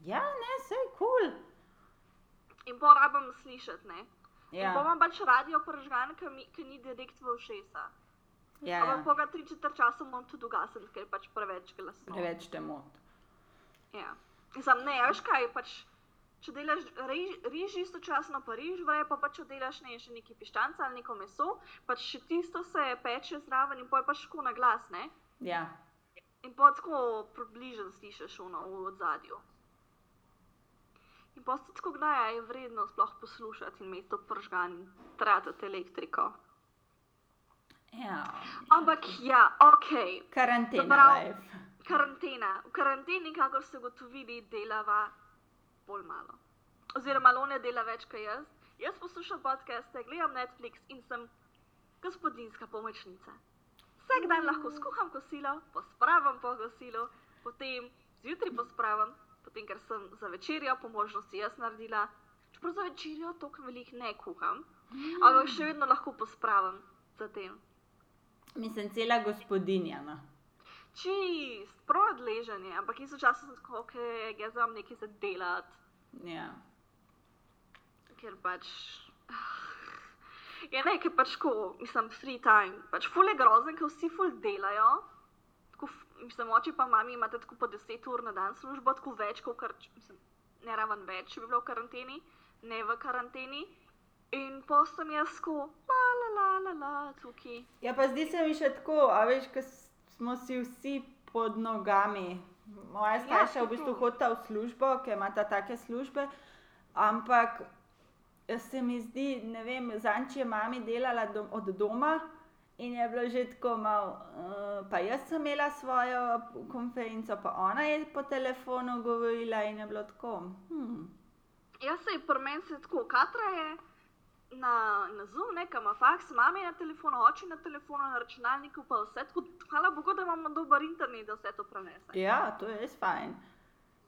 Ja, 0.04 0.22
ne, 0.22 0.58
vse 0.62 0.74
je 0.74 0.88
kul. 0.98 1.08
Cool. 1.28 1.32
In 2.66 2.78
pa 2.78 2.94
rabim 2.94 3.32
slišati, 3.42 3.88
ne. 3.88 4.06
Ja. 4.52 4.68
In 4.68 4.74
pa 4.74 4.80
imam 4.80 4.98
pač 4.98 5.20
radio 5.20 5.60
prežgan, 5.60 6.14
ki 6.52 6.64
ni 6.64 6.78
direkt 6.78 7.20
v 7.20 7.34
ušesa. 7.34 7.90
Ja, 8.60 8.82
Ampak 8.82 8.98
ja. 8.98 9.04
po 9.04 9.14
ga 9.14 9.26
tri 9.26 9.46
četrt 9.46 9.76
časa 9.76 10.04
moram 10.04 10.24
tudi 10.30 10.44
ugasniti, 10.44 10.88
ker 10.94 11.02
je 11.02 11.10
pač 11.10 11.28
preveč 11.34 11.74
glasno. 11.76 12.14
preveč 12.14 12.48
te 12.50 12.60
moti. 12.60 12.98
Ja. 13.92 14.14
Sam 14.62 14.84
ne, 14.84 14.96
veš 15.08 15.20
kaj, 15.22 15.48
pač, 15.54 15.72
če 16.44 16.52
delaš 16.56 16.86
riž, 17.10 17.36
riž 17.52 17.76
istočasno, 17.82 18.40
pa 18.46 18.56
riž 18.58 18.82
vre, 18.86 19.04
pa 19.08 19.16
pač 19.16 19.38
če 19.40 19.44
delaš 19.50 19.82
ne, 19.86 19.98
še 19.98 20.14
neki 20.14 20.34
piščanca 20.40 20.86
ali 20.86 21.00
neko 21.00 21.14
meso, 21.14 21.58
pač 21.86 22.02
še 22.06 22.22
tisto 22.30 22.62
se 22.62 22.86
peče 23.02 23.42
zraven 23.46 23.84
in 23.84 23.88
pa 23.92 24.02
je 24.02 24.08
pač 24.10 24.24
tako 24.26 24.42
na 24.46 24.52
glas, 24.56 24.82
ne? 24.90 25.08
Ja. 25.40 25.66
In 26.46 26.54
pa 26.54 26.72
tako 26.74 27.28
približno 27.34 27.90
slišiš 27.98 28.40
ono 28.40 28.64
v 28.66 28.82
ozadju. 28.90 29.38
In 31.38 31.44
pa 31.46 31.56
se 31.58 31.72
tako 31.74 31.92
kdaj 31.94 32.34
je 32.34 32.42
vredno 32.50 32.86
sploh 32.90 33.14
poslušati 33.20 33.82
in 33.84 33.90
imeti 33.90 34.08
to 34.10 34.18
pržgan 34.18 34.72
in 34.72 34.86
tratati 35.18 35.66
elektriko. 35.66 36.32
Ja. 37.92 38.24
Ampak 38.68 39.04
ja, 39.20 39.56
ok, 39.60 39.88
Karantena 40.30 41.14
life. 41.14 41.38
karantena. 41.88 42.62
V 42.64 42.70
karanteni, 42.72 43.32
kakor 43.32 43.62
ste 43.64 43.78
ugotovili, 43.78 44.42
delava 44.50 45.08
bolj 45.86 46.02
malo. 46.04 46.34
Oziroma, 46.96 47.32
Lone 47.32 47.58
dela 47.58 47.82
več 47.82 48.04
kot 48.04 48.20
jaz. 48.20 48.44
Jaz 48.78 48.98
poslušam 48.98 49.40
podcaste, 49.42 50.02
gledam 50.04 50.32
Netflix 50.32 50.78
in 50.88 51.02
sem 51.02 51.28
gospodinska 52.02 52.66
pomočnica. 52.66 53.32
Vsak 53.98 54.28
dan 54.28 54.46
lahko 54.46 54.70
skuham 54.70 55.10
kosilo, 55.10 55.60
pospravim 55.72 56.38
po 56.40 56.54
kosilu, 56.56 57.08
potem 57.42 57.90
zjutraj 58.22 58.54
pospravim, 58.56 59.10
potem 59.44 59.66
ker 59.66 59.80
sem 59.80 60.08
za 60.20 60.28
večerjo 60.28 60.76
po 60.80 60.88
možnosti 60.88 61.36
jaz 61.36 61.56
naredila. 61.58 62.06
Čeprav 62.52 62.72
za 62.72 62.82
večerjo 62.82 63.32
toliko 63.40 63.62
velik 63.62 63.92
ne 63.92 64.14
kuham, 64.14 64.62
ampak 65.22 65.48
še 65.48 65.64
vedno 65.72 65.86
lahko 65.86 66.12
pospravim 66.12 66.78
zatem. 67.18 67.58
Mislim, 68.54 68.90
cela 68.90 69.18
gospodinja. 69.24 70.00
No. 70.02 70.16
Čist, 70.94 71.76
prav 71.86 72.14
odležanje, 72.14 72.72
ampak 72.78 73.00
istočasno 73.00 73.46
sem 73.46 73.56
tako, 73.56 73.78
ok, 73.84 73.92
jaz 74.38 74.54
imam 74.56 74.72
nekaj 74.74 74.96
za 74.96 75.06
delati, 75.22 75.76
Ja. 76.24 76.48
ker 78.18 78.34
pač. 78.42 78.66
Ja, 80.72 80.82
ne, 80.84 80.96
ker 80.98 81.12
pač 81.14 81.36
ko, 81.38 81.76
mislim, 81.80 82.08
free 82.10 82.40
time, 82.42 82.80
pač 82.90 83.06
ful 83.12 83.28
je 83.30 83.36
grozen, 83.38 83.76
ker 83.78 83.86
vsi 83.86 84.08
ful 84.10 84.32
delajo. 84.42 84.88
Tako, 85.72 85.88
mislim, 86.24 86.50
oči 86.50 86.72
pa 86.72 86.86
mami 86.86 87.14
imate 87.14 87.38
tako 87.38 87.54
po 87.60 87.68
10 87.70 88.08
ur 88.10 88.22
na 88.26 88.32
dan 88.32 88.54
službo, 88.58 88.94
tako 88.98 89.14
več, 89.20 89.40
kot 89.46 89.56
kar, 89.56 89.74
mislim, 89.94 90.18
ne 90.66 90.76
raven 90.76 91.06
več, 91.06 91.30
če 91.34 91.40
bi 91.40 91.46
bilo 91.46 91.60
v 91.60 91.68
karanteni, 91.70 92.18
ne 92.62 92.82
v 92.84 92.96
karanteni. 92.98 93.62
In 94.36 94.58
pa 94.66 94.82
sem 94.84 95.10
jaz 95.14 95.38
ko, 95.40 95.70
la 95.88 96.00
la 96.38 96.72
la 96.80 96.90
la 97.04 97.12
tukaj. 97.22 97.64
ja, 97.80 97.94
pa 97.94 98.08
zdi 98.08 98.26
se 98.26 98.46
mi 98.46 98.54
še 98.54 98.70
tako, 98.80 99.08
a 99.12 99.24
veš, 99.24 99.48
ko 99.54 99.62
smo 100.16 100.36
si 100.36 100.60
vsi 100.60 101.02
pod 101.32 101.58
nogami. 101.58 102.40
Moja 102.92 103.20
starša 103.24 103.64
v 103.64 103.68
bistvu 103.68 103.92
tako. 103.92 104.00
hodita 104.00 104.28
v 104.28 104.40
službo, 104.46 104.88
ker 105.04 105.16
imata 105.16 105.44
take 105.48 105.76
službe, 105.76 106.26
ampak 106.94 107.62
se 108.58 108.82
mi 108.82 109.00
zdi, 109.00 109.40
ne 109.44 109.64
vem, 109.64 109.92
zanči 110.00 110.38
je 110.38 110.44
mami 110.44 110.80
delala 110.80 111.26
dom, 111.32 111.48
od 111.52 111.68
doma 111.78 112.18
in 112.78 112.94
je 112.94 113.08
bilo 113.08 113.28
že 113.28 113.44
tako 113.50 113.76
malo, 113.76 114.10
uh, 114.10 114.86
pa 114.90 114.98
jaz 114.98 115.20
sem 115.28 115.40
imela 115.40 115.70
svojo 115.70 116.40
konferenco, 116.72 117.36
pa 117.42 117.50
ona 117.52 117.82
je 117.82 118.04
po 118.14 118.22
telefonu 118.22 119.02
govorila 119.02 119.64
in 119.64 119.78
je 119.78 119.86
bilo 119.86 120.02
tako. 120.02 120.38
Hmm. 120.68 121.10
Jaz 121.82 122.00
se 122.00 122.10
je 122.12 122.26
pri 122.26 122.38
meni 122.38 122.62
se 122.62 122.80
tako, 122.82 123.04
katra 123.08 123.48
je 123.58 123.76
na, 124.52 124.72
na 125.08 125.24
Zoom, 125.26 125.54
nekam 125.54 125.82
ima 125.82 125.94
faks, 125.94 126.30
mami 126.30 126.62
na 126.62 126.72
telefonu, 126.72 127.16
oči 127.22 127.46
na 127.46 127.56
telefonu, 127.56 128.04
na 128.04 128.18
računalniku, 128.18 128.84
pa 128.84 129.02
vse 129.02 129.14
tako, 129.16 129.42
hvala 129.68 129.90
Bogu, 129.90 130.14
da 130.14 130.22
imamo 130.22 130.48
dober 130.50 130.82
internet, 130.82 131.26
da 131.26 131.34
vse 131.34 131.52
to 131.52 131.64
prenese. 131.64 132.14
Ja, 132.14 132.50
to 132.52 132.66
je 132.66 132.78
res 132.78 132.98
fajn. 132.98 133.34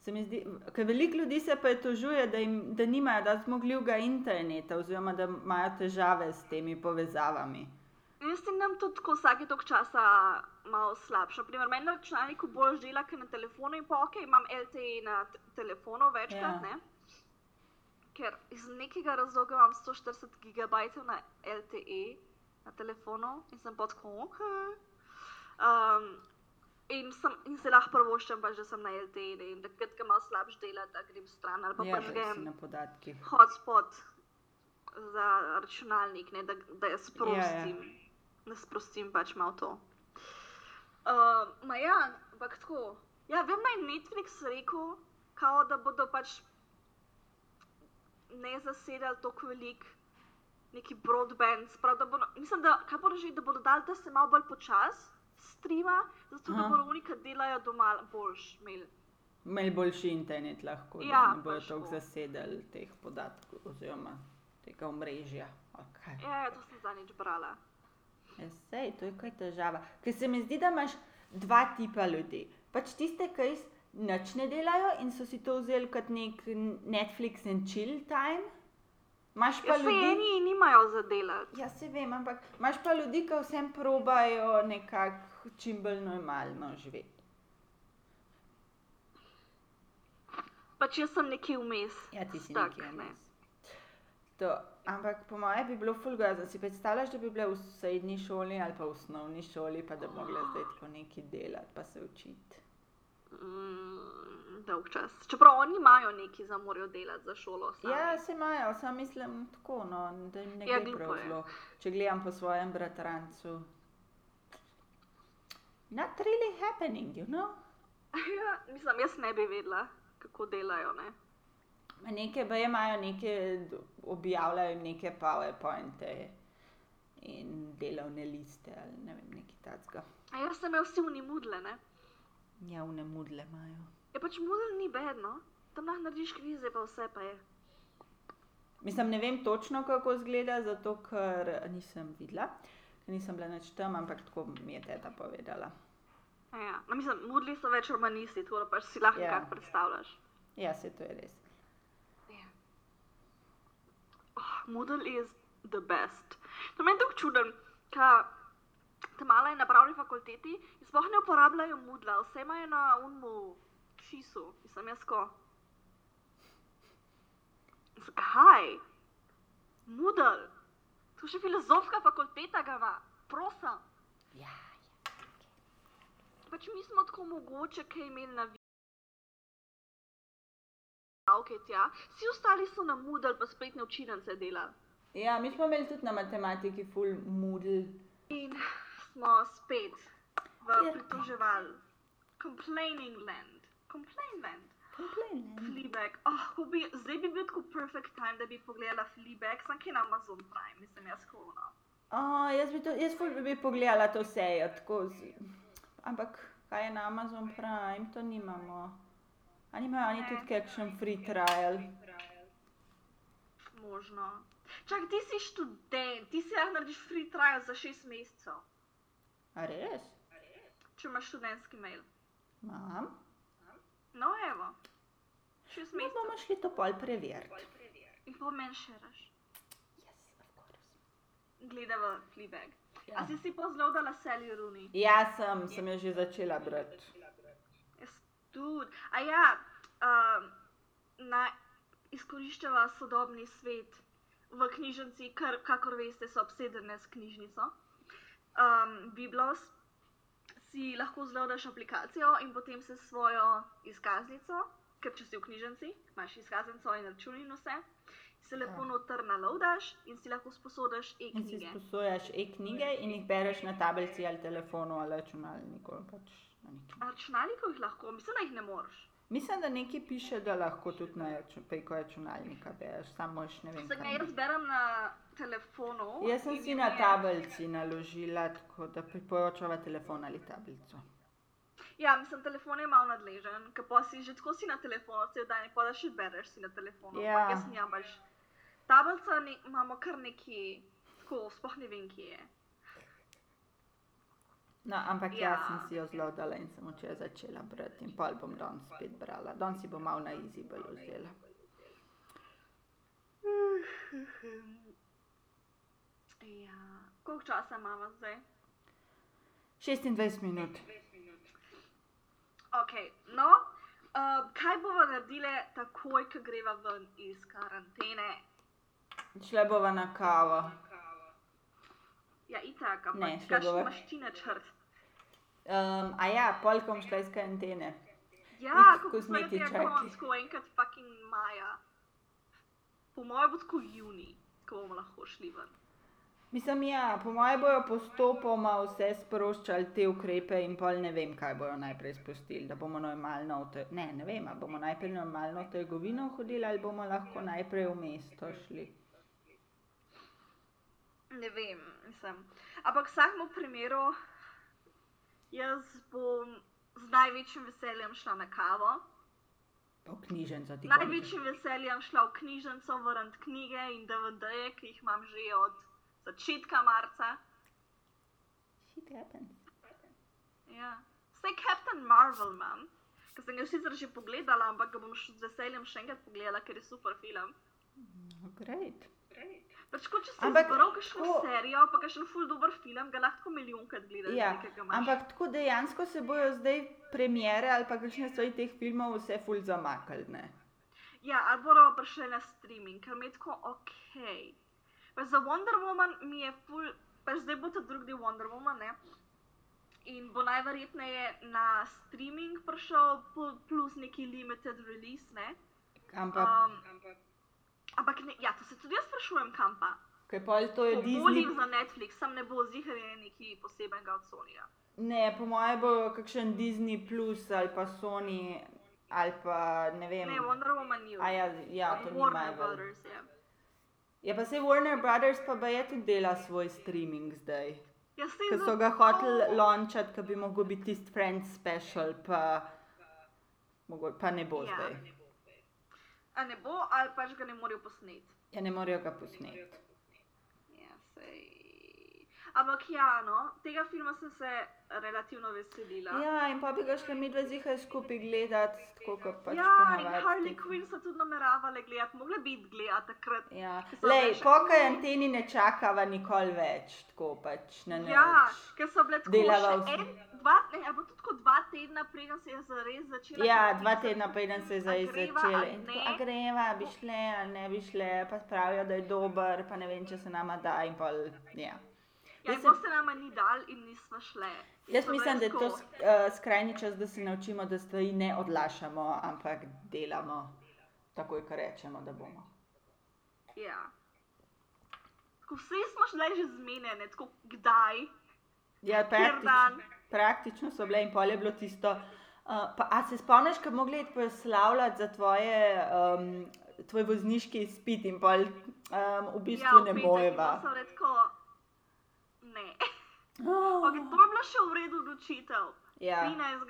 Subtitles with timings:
[0.00, 0.38] Se mi zdi,
[0.72, 5.70] ker veliko ljudi se pritožuje, da, jim- da nimajo da zmogljivega interneta, oziroma da imajo
[5.78, 7.66] težave s temi povezavami.
[8.20, 10.00] Jaz ti nam tudi tako vsake tok časa
[10.66, 11.40] malo slabše.
[11.40, 15.24] Naprimer, meni na računalniku bolj dela, ker na telefonu in pa ok, imam LTE na
[15.56, 16.60] telefonu večkrat, Ja.
[16.60, 16.74] ne?
[18.14, 22.16] Ker iz nekega razloga imam 140 gigabajtov na LTE
[22.64, 24.40] na telefonu in sem pa tako ok.
[25.60, 26.08] Um,
[26.88, 29.50] in, sem, in se lahko prvoščam, pa že sem na LTE ne?
[29.52, 32.44] in takrat, ko malo slabš dela, da grem stran ali pa Ja, da prežgem si
[32.48, 33.22] na podatkih.
[33.30, 34.00] hotspot.
[35.12, 35.26] za
[35.62, 38.46] računalnik, ne, da, da Ja, je sprostim, ja, ja.
[38.46, 39.68] da sprostim pač malo to.
[41.06, 41.94] Uh, ma ja,
[42.32, 42.96] ampak tako.
[43.28, 44.96] Ja, vem, da je Netflix rekel,
[45.34, 46.40] kao, da bodo pač
[48.34, 49.84] ne zasedali tako velik
[50.72, 54.10] neki broadband, sprav, da bodo, mislim, da, kaj bodo že, da bodo dali, da se
[54.10, 56.68] malo bolj počas streama, zato da Aha.
[56.68, 58.86] bodo oni, ki delajo doma, boljš imeli.
[59.44, 61.80] Imeli boljši internet lahko, da Ja, ne bodo pač to.
[61.90, 64.18] zasedali teh podatkov oziroma
[64.64, 65.48] tega omrežja.
[65.72, 66.22] Okay.
[66.22, 67.54] Ja, ja, to sem zadnjič brala.
[68.38, 69.80] Ja, sej, to je kaj težava.
[70.04, 70.92] Ker se mi zdi, da imaš
[71.30, 72.44] dva tipa ljudi.
[72.72, 76.42] Pač tiste, ki res nič ne delajo in so si to vzeli kot nek
[76.86, 78.42] Netflix and chill time.
[79.36, 79.96] Imaš pa Ja, ljudi.
[80.04, 81.60] eni nimajo za delati.
[81.60, 85.26] Ja, se vem, ampak imaš pa ljudi, ki vsem probajo nekako
[85.56, 87.20] čim bolj normalno živeti.
[90.78, 91.96] Pač jaz sem nekje vmes.
[92.12, 92.92] Ja, ti si stuck, nekje ne.
[92.94, 93.18] vmes.
[94.38, 94.54] To,
[94.86, 96.46] ampak po mojem bi bilo ful grozno.
[96.46, 100.08] Si predstavljaš, da bi bile v srednji šoli ali pa v osnovni šoli, pa da
[100.08, 102.56] bi mogla zdaj tako nekaj delati, pa se učiti.
[103.32, 105.10] Mm, dolg čas.
[105.26, 107.72] Čeprav oni imajo neki za morajo delati za šolo.
[107.74, 107.94] Sami.
[107.94, 111.44] Ja, se imajo, sam mislim tako, no, da jim ne Ja, gre prav zelo.
[111.78, 113.60] Če gledam po svojem bratrancu.
[115.90, 117.48] Not really happening, you know?
[118.38, 119.86] ja, mislim, jaz ne bi vedela,
[120.18, 120.92] kako delajo.
[120.92, 121.12] Ne?
[122.12, 123.66] Neke baje imajo, neke
[124.02, 126.28] objavljajo neke PowerPointe
[127.22, 130.02] in delovne liste ali ne vem, nekaj takega.
[130.32, 131.76] A jaz sem imel vsi unimudle, ne?
[132.60, 133.76] Ja, vne mudle imajo.
[134.14, 135.38] Je pač mudel ni bedno.
[135.74, 137.34] Tam lahko narediš kvize, pa vse pa je.
[138.80, 142.46] Mislim, ne vem točno, kako izgleda, zato ker nisem videla,
[143.04, 145.70] ker nisem bila nič tam, ampak tako mi je teta povedala.
[146.52, 146.80] A Ja.
[146.88, 149.30] No, mislim, mudli so več romanisti, tako da pač si lahko Ja.
[149.30, 150.16] kar predstavljaš.
[150.56, 151.36] Ja, se to je res.
[154.36, 155.26] Oh, Moodle is
[155.70, 156.38] the best.
[156.76, 157.52] To meni je tako čuden,
[157.90, 158.24] ker
[159.20, 163.34] tam mala je na pravni fakulteti in sploh ne uporabljajo Moodla, vse imajo na unmu
[164.08, 165.20] šisu, mislim jaz ko.
[168.06, 168.72] Zakaj?
[169.86, 170.48] Moodle,
[171.20, 172.94] to še filozofska fakulteta ga ima,
[173.28, 173.78] prosim.
[174.40, 174.56] Ja,
[176.50, 178.46] Pač mi smo tako mogoče, kaj imeli na
[181.66, 184.72] tja, vsi ostali so na Moodle, pa spletne učilnice delali.
[185.14, 187.84] ja, mi smo imeli tudi na matematiki full moodle.
[188.28, 188.56] In
[189.20, 189.96] smo spet
[190.64, 190.92] v Ja.
[190.92, 191.64] pritoževal.
[192.42, 193.60] Complaining land.
[193.92, 194.66] Complain land.
[194.96, 195.56] Complain.
[195.56, 196.12] Fleabag.
[196.24, 200.00] Oh, bi, zdaj bi bil tako perfect time, da bi pogledala Fleabag, sem kaj na
[200.06, 201.66] Amazon Prime, mislim jaz korona.
[202.10, 203.12] Oh, jaz bi to, jaz
[203.44, 205.32] bi pogledala to sejo, tako z...
[206.02, 208.98] Ampak kaj je na Amazon Prime, to nimamo.
[209.72, 211.78] A nimajo oni tudi kakšen free trial?
[213.82, 214.42] Možno.
[214.88, 218.58] Čak, ti si študent, ti si lahko narediš free trial za šest mesecev,
[219.60, 220.08] A res?
[221.00, 222.00] če imaš študentski mail.
[222.68, 223.06] Mam?
[224.20, 224.66] No, evo.
[225.72, 226.16] Šest Mi mesecev.
[226.18, 227.66] bomo šli to pol preveriti.
[228.26, 229.20] In pa meni šeraš.
[229.98, 230.78] Yes, of course.
[231.72, 232.76] Gledava Fleabag.
[233.06, 233.16] Ja.
[233.22, 234.90] A si si pozlodala Sally Rooney?
[234.94, 236.98] Ja, sem, sem jo že začela brati.
[238.00, 238.12] Jaz
[238.52, 238.90] tudi.
[239.12, 239.44] A ja,
[240.10, 240.50] um,
[241.32, 241.46] na
[242.10, 243.96] izkoriščava sodobni svet
[244.50, 247.70] v knjižnici, kar, kakor veste, so obsedene s knjižnico.
[248.52, 249.58] Um, Biblos
[250.62, 254.64] si lahko zlodaš aplikacijo in potem se s svojo izkaznico,
[255.00, 257.76] ker če si v knjižnici, imaš izkaznico in račun in vse,
[258.40, 258.86] se lepo Ja.
[258.86, 261.70] noter nalodaš in si lahko sposodiš In si e-knjige.
[261.70, 265.94] sposojaš e-knjige in jih bereš na tablici ali telefonu ali računalniku.
[265.94, 266.30] ali Pač
[266.62, 266.98] na neki.
[266.98, 269.06] Na računalniku jih lahko, mislim, da jih ne moreš.
[269.30, 273.72] Mislim, da nekaj piše, da lahko tudi na račun, preko računalnika bereš, samo moš ne
[273.72, 273.84] vem.
[273.84, 274.12] Vsak kaj.
[274.14, 275.10] jaz berem na.
[276.28, 280.96] Jaz sem si na je- tablici naložila, tako da priporočava telefon ali tablico.
[281.98, 285.46] Ja, mislim, telefon je malo nadležen, ker pa si že tako si na telefonu, cel
[285.46, 287.20] dan in pa da še bereš si na telefonu.
[287.20, 287.38] Ja.
[287.38, 288.06] ampak Jaz nimam več.
[288.86, 290.82] Tablica ne, imamo kar neki,
[291.20, 292.40] tako sploh ne vem, kje je.
[294.84, 295.38] No, ampak ja.
[295.40, 295.50] Ja.
[295.50, 298.82] jaz sem si jo zelo dala in sem včeraj začela brati in pol bom danes
[298.94, 299.52] spet brala.
[299.54, 301.28] Danes si bom malo na izi bolj vzela.
[306.42, 306.72] Ja,
[307.22, 308.36] koliko časa imamo zdaj?
[309.80, 310.70] 26 minut.
[312.72, 312.92] Ok,
[313.26, 318.30] no, uh, kaj bomo naredili takoj, ko greva ven iz karantene?
[319.48, 320.70] Šla bova na kavo.
[322.48, 323.80] Ja, itak, Ne, ampak šla kaj bova.
[323.80, 324.64] imaš ti načrt?
[325.64, 327.94] Um, a ja, pol ko bom šla iz karantene.
[328.60, 329.74] Ja, kako smo kosmetičarki.
[329.74, 331.78] rekli, konsko enkrat fucking maja.
[333.14, 334.36] Po mojem bo tako juni.
[334.68, 335.68] ko bomo lahko šli ven.
[336.52, 341.52] Mislim, ja, po mojem bojo postopoma vse sproščali te ukrepe in pol ne vem, kaj
[341.60, 342.64] bojo najprej spustili.
[342.66, 346.82] Da bomo normalno, v ne, ne vem, ali bomo najprej normalno v trgovino hodili ali
[346.82, 348.86] bomo lahko najprej v mesto šli.
[351.38, 352.40] Ne vem, mislim.
[352.82, 354.02] Ampak v vsakem primeru,
[355.54, 356.56] jaz bom
[356.96, 358.96] z največjim veseljem šla na kavo.
[360.06, 365.22] V knjižnico ti Največjim veseljem šla v knjižnico, vrniti knjige in DVD-je, ki jih imam
[365.30, 365.78] že od
[366.24, 367.36] začetka marca.
[368.94, 369.56] Shit happens.
[370.70, 370.96] Ja.
[371.34, 372.88] Vse Captain Marvel imam,
[373.34, 376.60] ki sem ga sicer že pogledala, ampak ga bom še z veseljem še enkrat pogledala,
[376.60, 377.54] ker je super film.
[378.44, 379.06] Oh, great.
[379.90, 383.50] Pač, ko če si izbral kakšno tako- serijo, pa kakšen ful dober film, ga lahko
[383.50, 384.36] milijonkrat gledaš.
[384.36, 384.52] Ja,
[384.94, 389.58] ampak tako dejansko se bojo zdaj premiere ali pa kakšne stvari teh filmov vse ful
[389.60, 390.28] zamaknili.
[390.28, 390.44] ne?
[391.22, 393.94] Ja, ali bodo prišli na streaming, ker mi je tako ok.
[395.14, 396.86] Pa za Wonder Woman mi je ful,
[397.24, 398.90] pa zdaj bo to drugi Wonder Woman, ne?
[400.04, 403.20] In bo najverjetneje na streaming prišel
[403.68, 405.54] plus neki limited release, ne?
[406.14, 406.72] Ampak, Um,
[407.96, 409.92] ampak ne, ja, to se tudi jaz sprašujem, kam pa.
[410.30, 411.20] ker pol to je Disney.
[411.20, 414.64] Volim za Netflix, sam ne bo zihar nekaj posebenega od Sonija.
[414.96, 418.60] Ne, po mojem bo kakšen Disney Plus ali pa Sony
[419.10, 420.28] ali pa ne vem.
[420.28, 421.12] Ne, Wonder Woman ni.
[421.12, 422.56] Ja, ja to ni Warner.
[422.56, 423.22] Brothers, ja.
[424.22, 427.70] Ja, pa se Warner Brothers pa je tudi dela svoj streaming zdaj.
[428.16, 432.60] Ja, Ker za- so ga hoteli launchati, ker bi mogel biti tisti Friends special, pa,
[434.20, 434.74] pa ne bo Ja.
[434.74, 434.96] zdaj.
[436.34, 438.28] A ne bo, ali pač ga ne morejo posneti.
[438.52, 439.58] Ja, ne morejo ga posneti.
[440.70, 441.59] Ja, sej.
[442.54, 444.50] Ampak ja, no, tega filma sem se
[445.00, 446.10] relativno veselila.
[446.24, 449.74] Ja, in pa bi ga šli mi dve zihaj skupaj gledati, tako kot pač ja
[449.98, 450.24] in ponavadi.
[450.24, 453.44] Harley Quinn so tudi nameravali gledati, mogli biti gledati takrat.
[453.50, 458.10] Ja, lej, po karanteni ne čakava nikoli več, tako pač na ne.
[458.10, 459.94] Ja, ker so bile tako Delava vsi.
[459.94, 460.08] en,
[460.42, 463.44] dva, ne, ali tudi tako dva tedna, preden se je zares začela.
[463.46, 465.62] Ja, dva tedna preden se je zdaj A greva, začele.
[465.62, 466.00] a In tako?
[466.06, 469.86] A greva, bi šle, ali ne bi šle, pa pravijo, da je dober, pa ne
[469.86, 471.22] vem, če se nama da in pol,
[471.54, 471.78] ja.
[472.44, 474.50] Ja, Jaz to se nama ni dal in nismo šle.
[474.88, 477.78] Jaz So bile mislim, da je to sk- eh, skrajni čas, da se naučimo, da
[477.78, 480.56] stvari ne odlašamo, ampak delamo
[481.14, 482.50] takoj, ko rečemo, da bomo.
[483.56, 483.90] Ja.
[485.40, 487.96] Tako vsi smo šli že zmenjene, tako kdaj.
[488.82, 489.80] Ja, dan.
[490.10, 491.90] praktično, so bile in pol je bilo tisto.
[491.90, 495.82] Uh, pa, a se spomniš, ko mogli iti proslavljati za tvoje,
[496.18, 496.50] um,
[496.88, 500.46] tvoj vozniški izpit in pol um, v bistvu ja, ne mojeva.
[500.62, 501.30] pa so bile tako,
[502.42, 502.74] ne.
[503.46, 505.64] Oh, Okay, to je bila še v redu odločitev.
[506.00, 506.66] ja, 13.